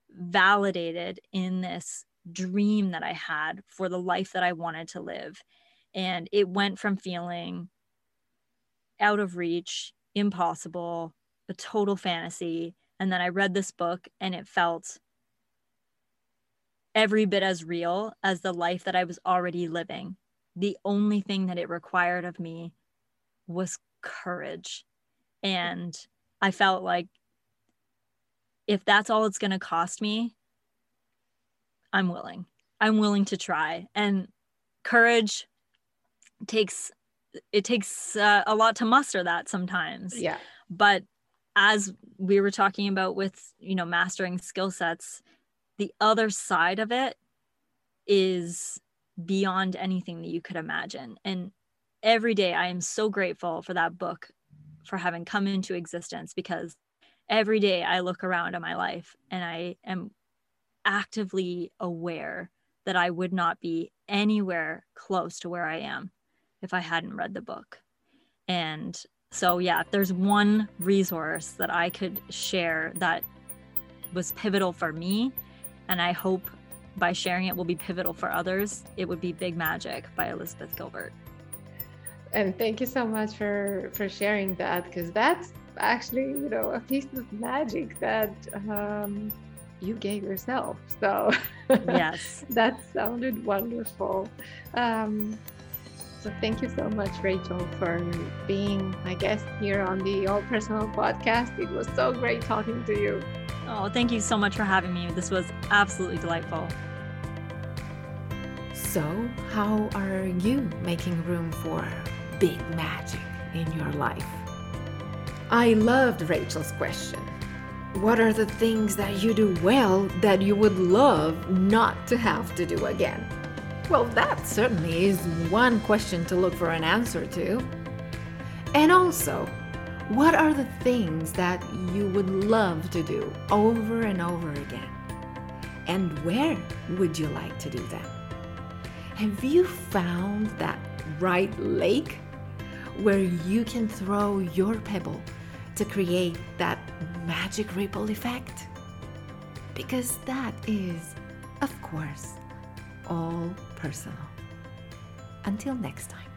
[0.08, 5.42] validated in this dream that I had for the life that I wanted to live.
[5.92, 7.70] And it went from feeling
[9.00, 11.12] out of reach, impossible,
[11.48, 12.76] a total fantasy.
[13.00, 14.98] And then I read this book and it felt
[16.94, 20.16] every bit as real as the life that I was already living.
[20.54, 22.74] The only thing that it required of me
[23.52, 24.84] was courage.
[25.42, 25.94] And
[26.40, 27.08] I felt like
[28.66, 30.34] if that's all it's going to cost me,
[31.92, 32.46] I'm willing.
[32.80, 33.86] I'm willing to try.
[33.94, 34.28] And
[34.84, 35.46] courage
[36.46, 36.90] takes
[37.52, 40.18] it takes uh, a lot to muster that sometimes.
[40.18, 40.36] Yeah.
[40.68, 41.04] But
[41.56, 45.22] as we were talking about with, you know, mastering skill sets,
[45.78, 47.16] the other side of it
[48.06, 48.78] is
[49.22, 51.16] beyond anything that you could imagine.
[51.24, 51.52] And
[52.02, 54.28] every day I am so grateful for that book
[54.84, 56.76] for having come into existence because
[57.28, 60.10] every day I look around at my life and I am
[60.84, 62.50] actively aware
[62.84, 66.10] that I would not be anywhere close to where I am
[66.60, 67.80] if I hadn't read the book.
[68.48, 69.00] And
[69.30, 73.22] so, yeah, if there's one resource that I could share that
[74.12, 75.32] was pivotal for me,
[75.88, 76.42] and I hope
[76.96, 80.76] by sharing it will be pivotal for others, it would be Big Magic by Elizabeth
[80.76, 81.12] Gilbert.
[82.32, 86.80] And thank you so much for for sharing that because that's actually you know a
[86.80, 88.34] piece of magic that
[88.68, 89.30] um,
[89.80, 90.76] you gave yourself.
[91.00, 91.30] So
[91.86, 94.28] yes, that sounded wonderful.
[94.74, 95.38] Um,
[96.22, 97.98] so thank you so much, Rachel, for
[98.46, 101.58] being my guest here on the All Personal podcast.
[101.58, 103.20] It was so great talking to you.
[103.66, 105.10] Oh, thank you so much for having me.
[105.10, 106.68] This was absolutely delightful.
[108.72, 109.02] So,
[109.50, 111.88] how are you making room for
[112.42, 113.20] big magic
[113.54, 114.26] in your life?
[115.50, 117.20] I loved Rachel's question.
[118.00, 122.52] What are the things that you do well that you would love not to have
[122.56, 123.24] to do again?
[123.88, 125.20] Well, that certainly is
[125.50, 127.64] one question to look for an answer to.
[128.74, 129.46] And also,
[130.08, 131.62] what are the things that
[131.94, 134.90] you would love to do over and over again?
[135.86, 136.58] And where
[136.98, 138.06] would you like to do them?
[139.14, 140.80] Have you found that
[141.20, 142.18] right lake
[142.98, 145.20] where you can throw your pebble
[145.76, 146.78] to create that
[147.26, 148.66] magic ripple effect?
[149.74, 151.14] Because that is,
[151.60, 152.34] of course,
[153.08, 154.18] all personal.
[155.44, 156.31] Until next time.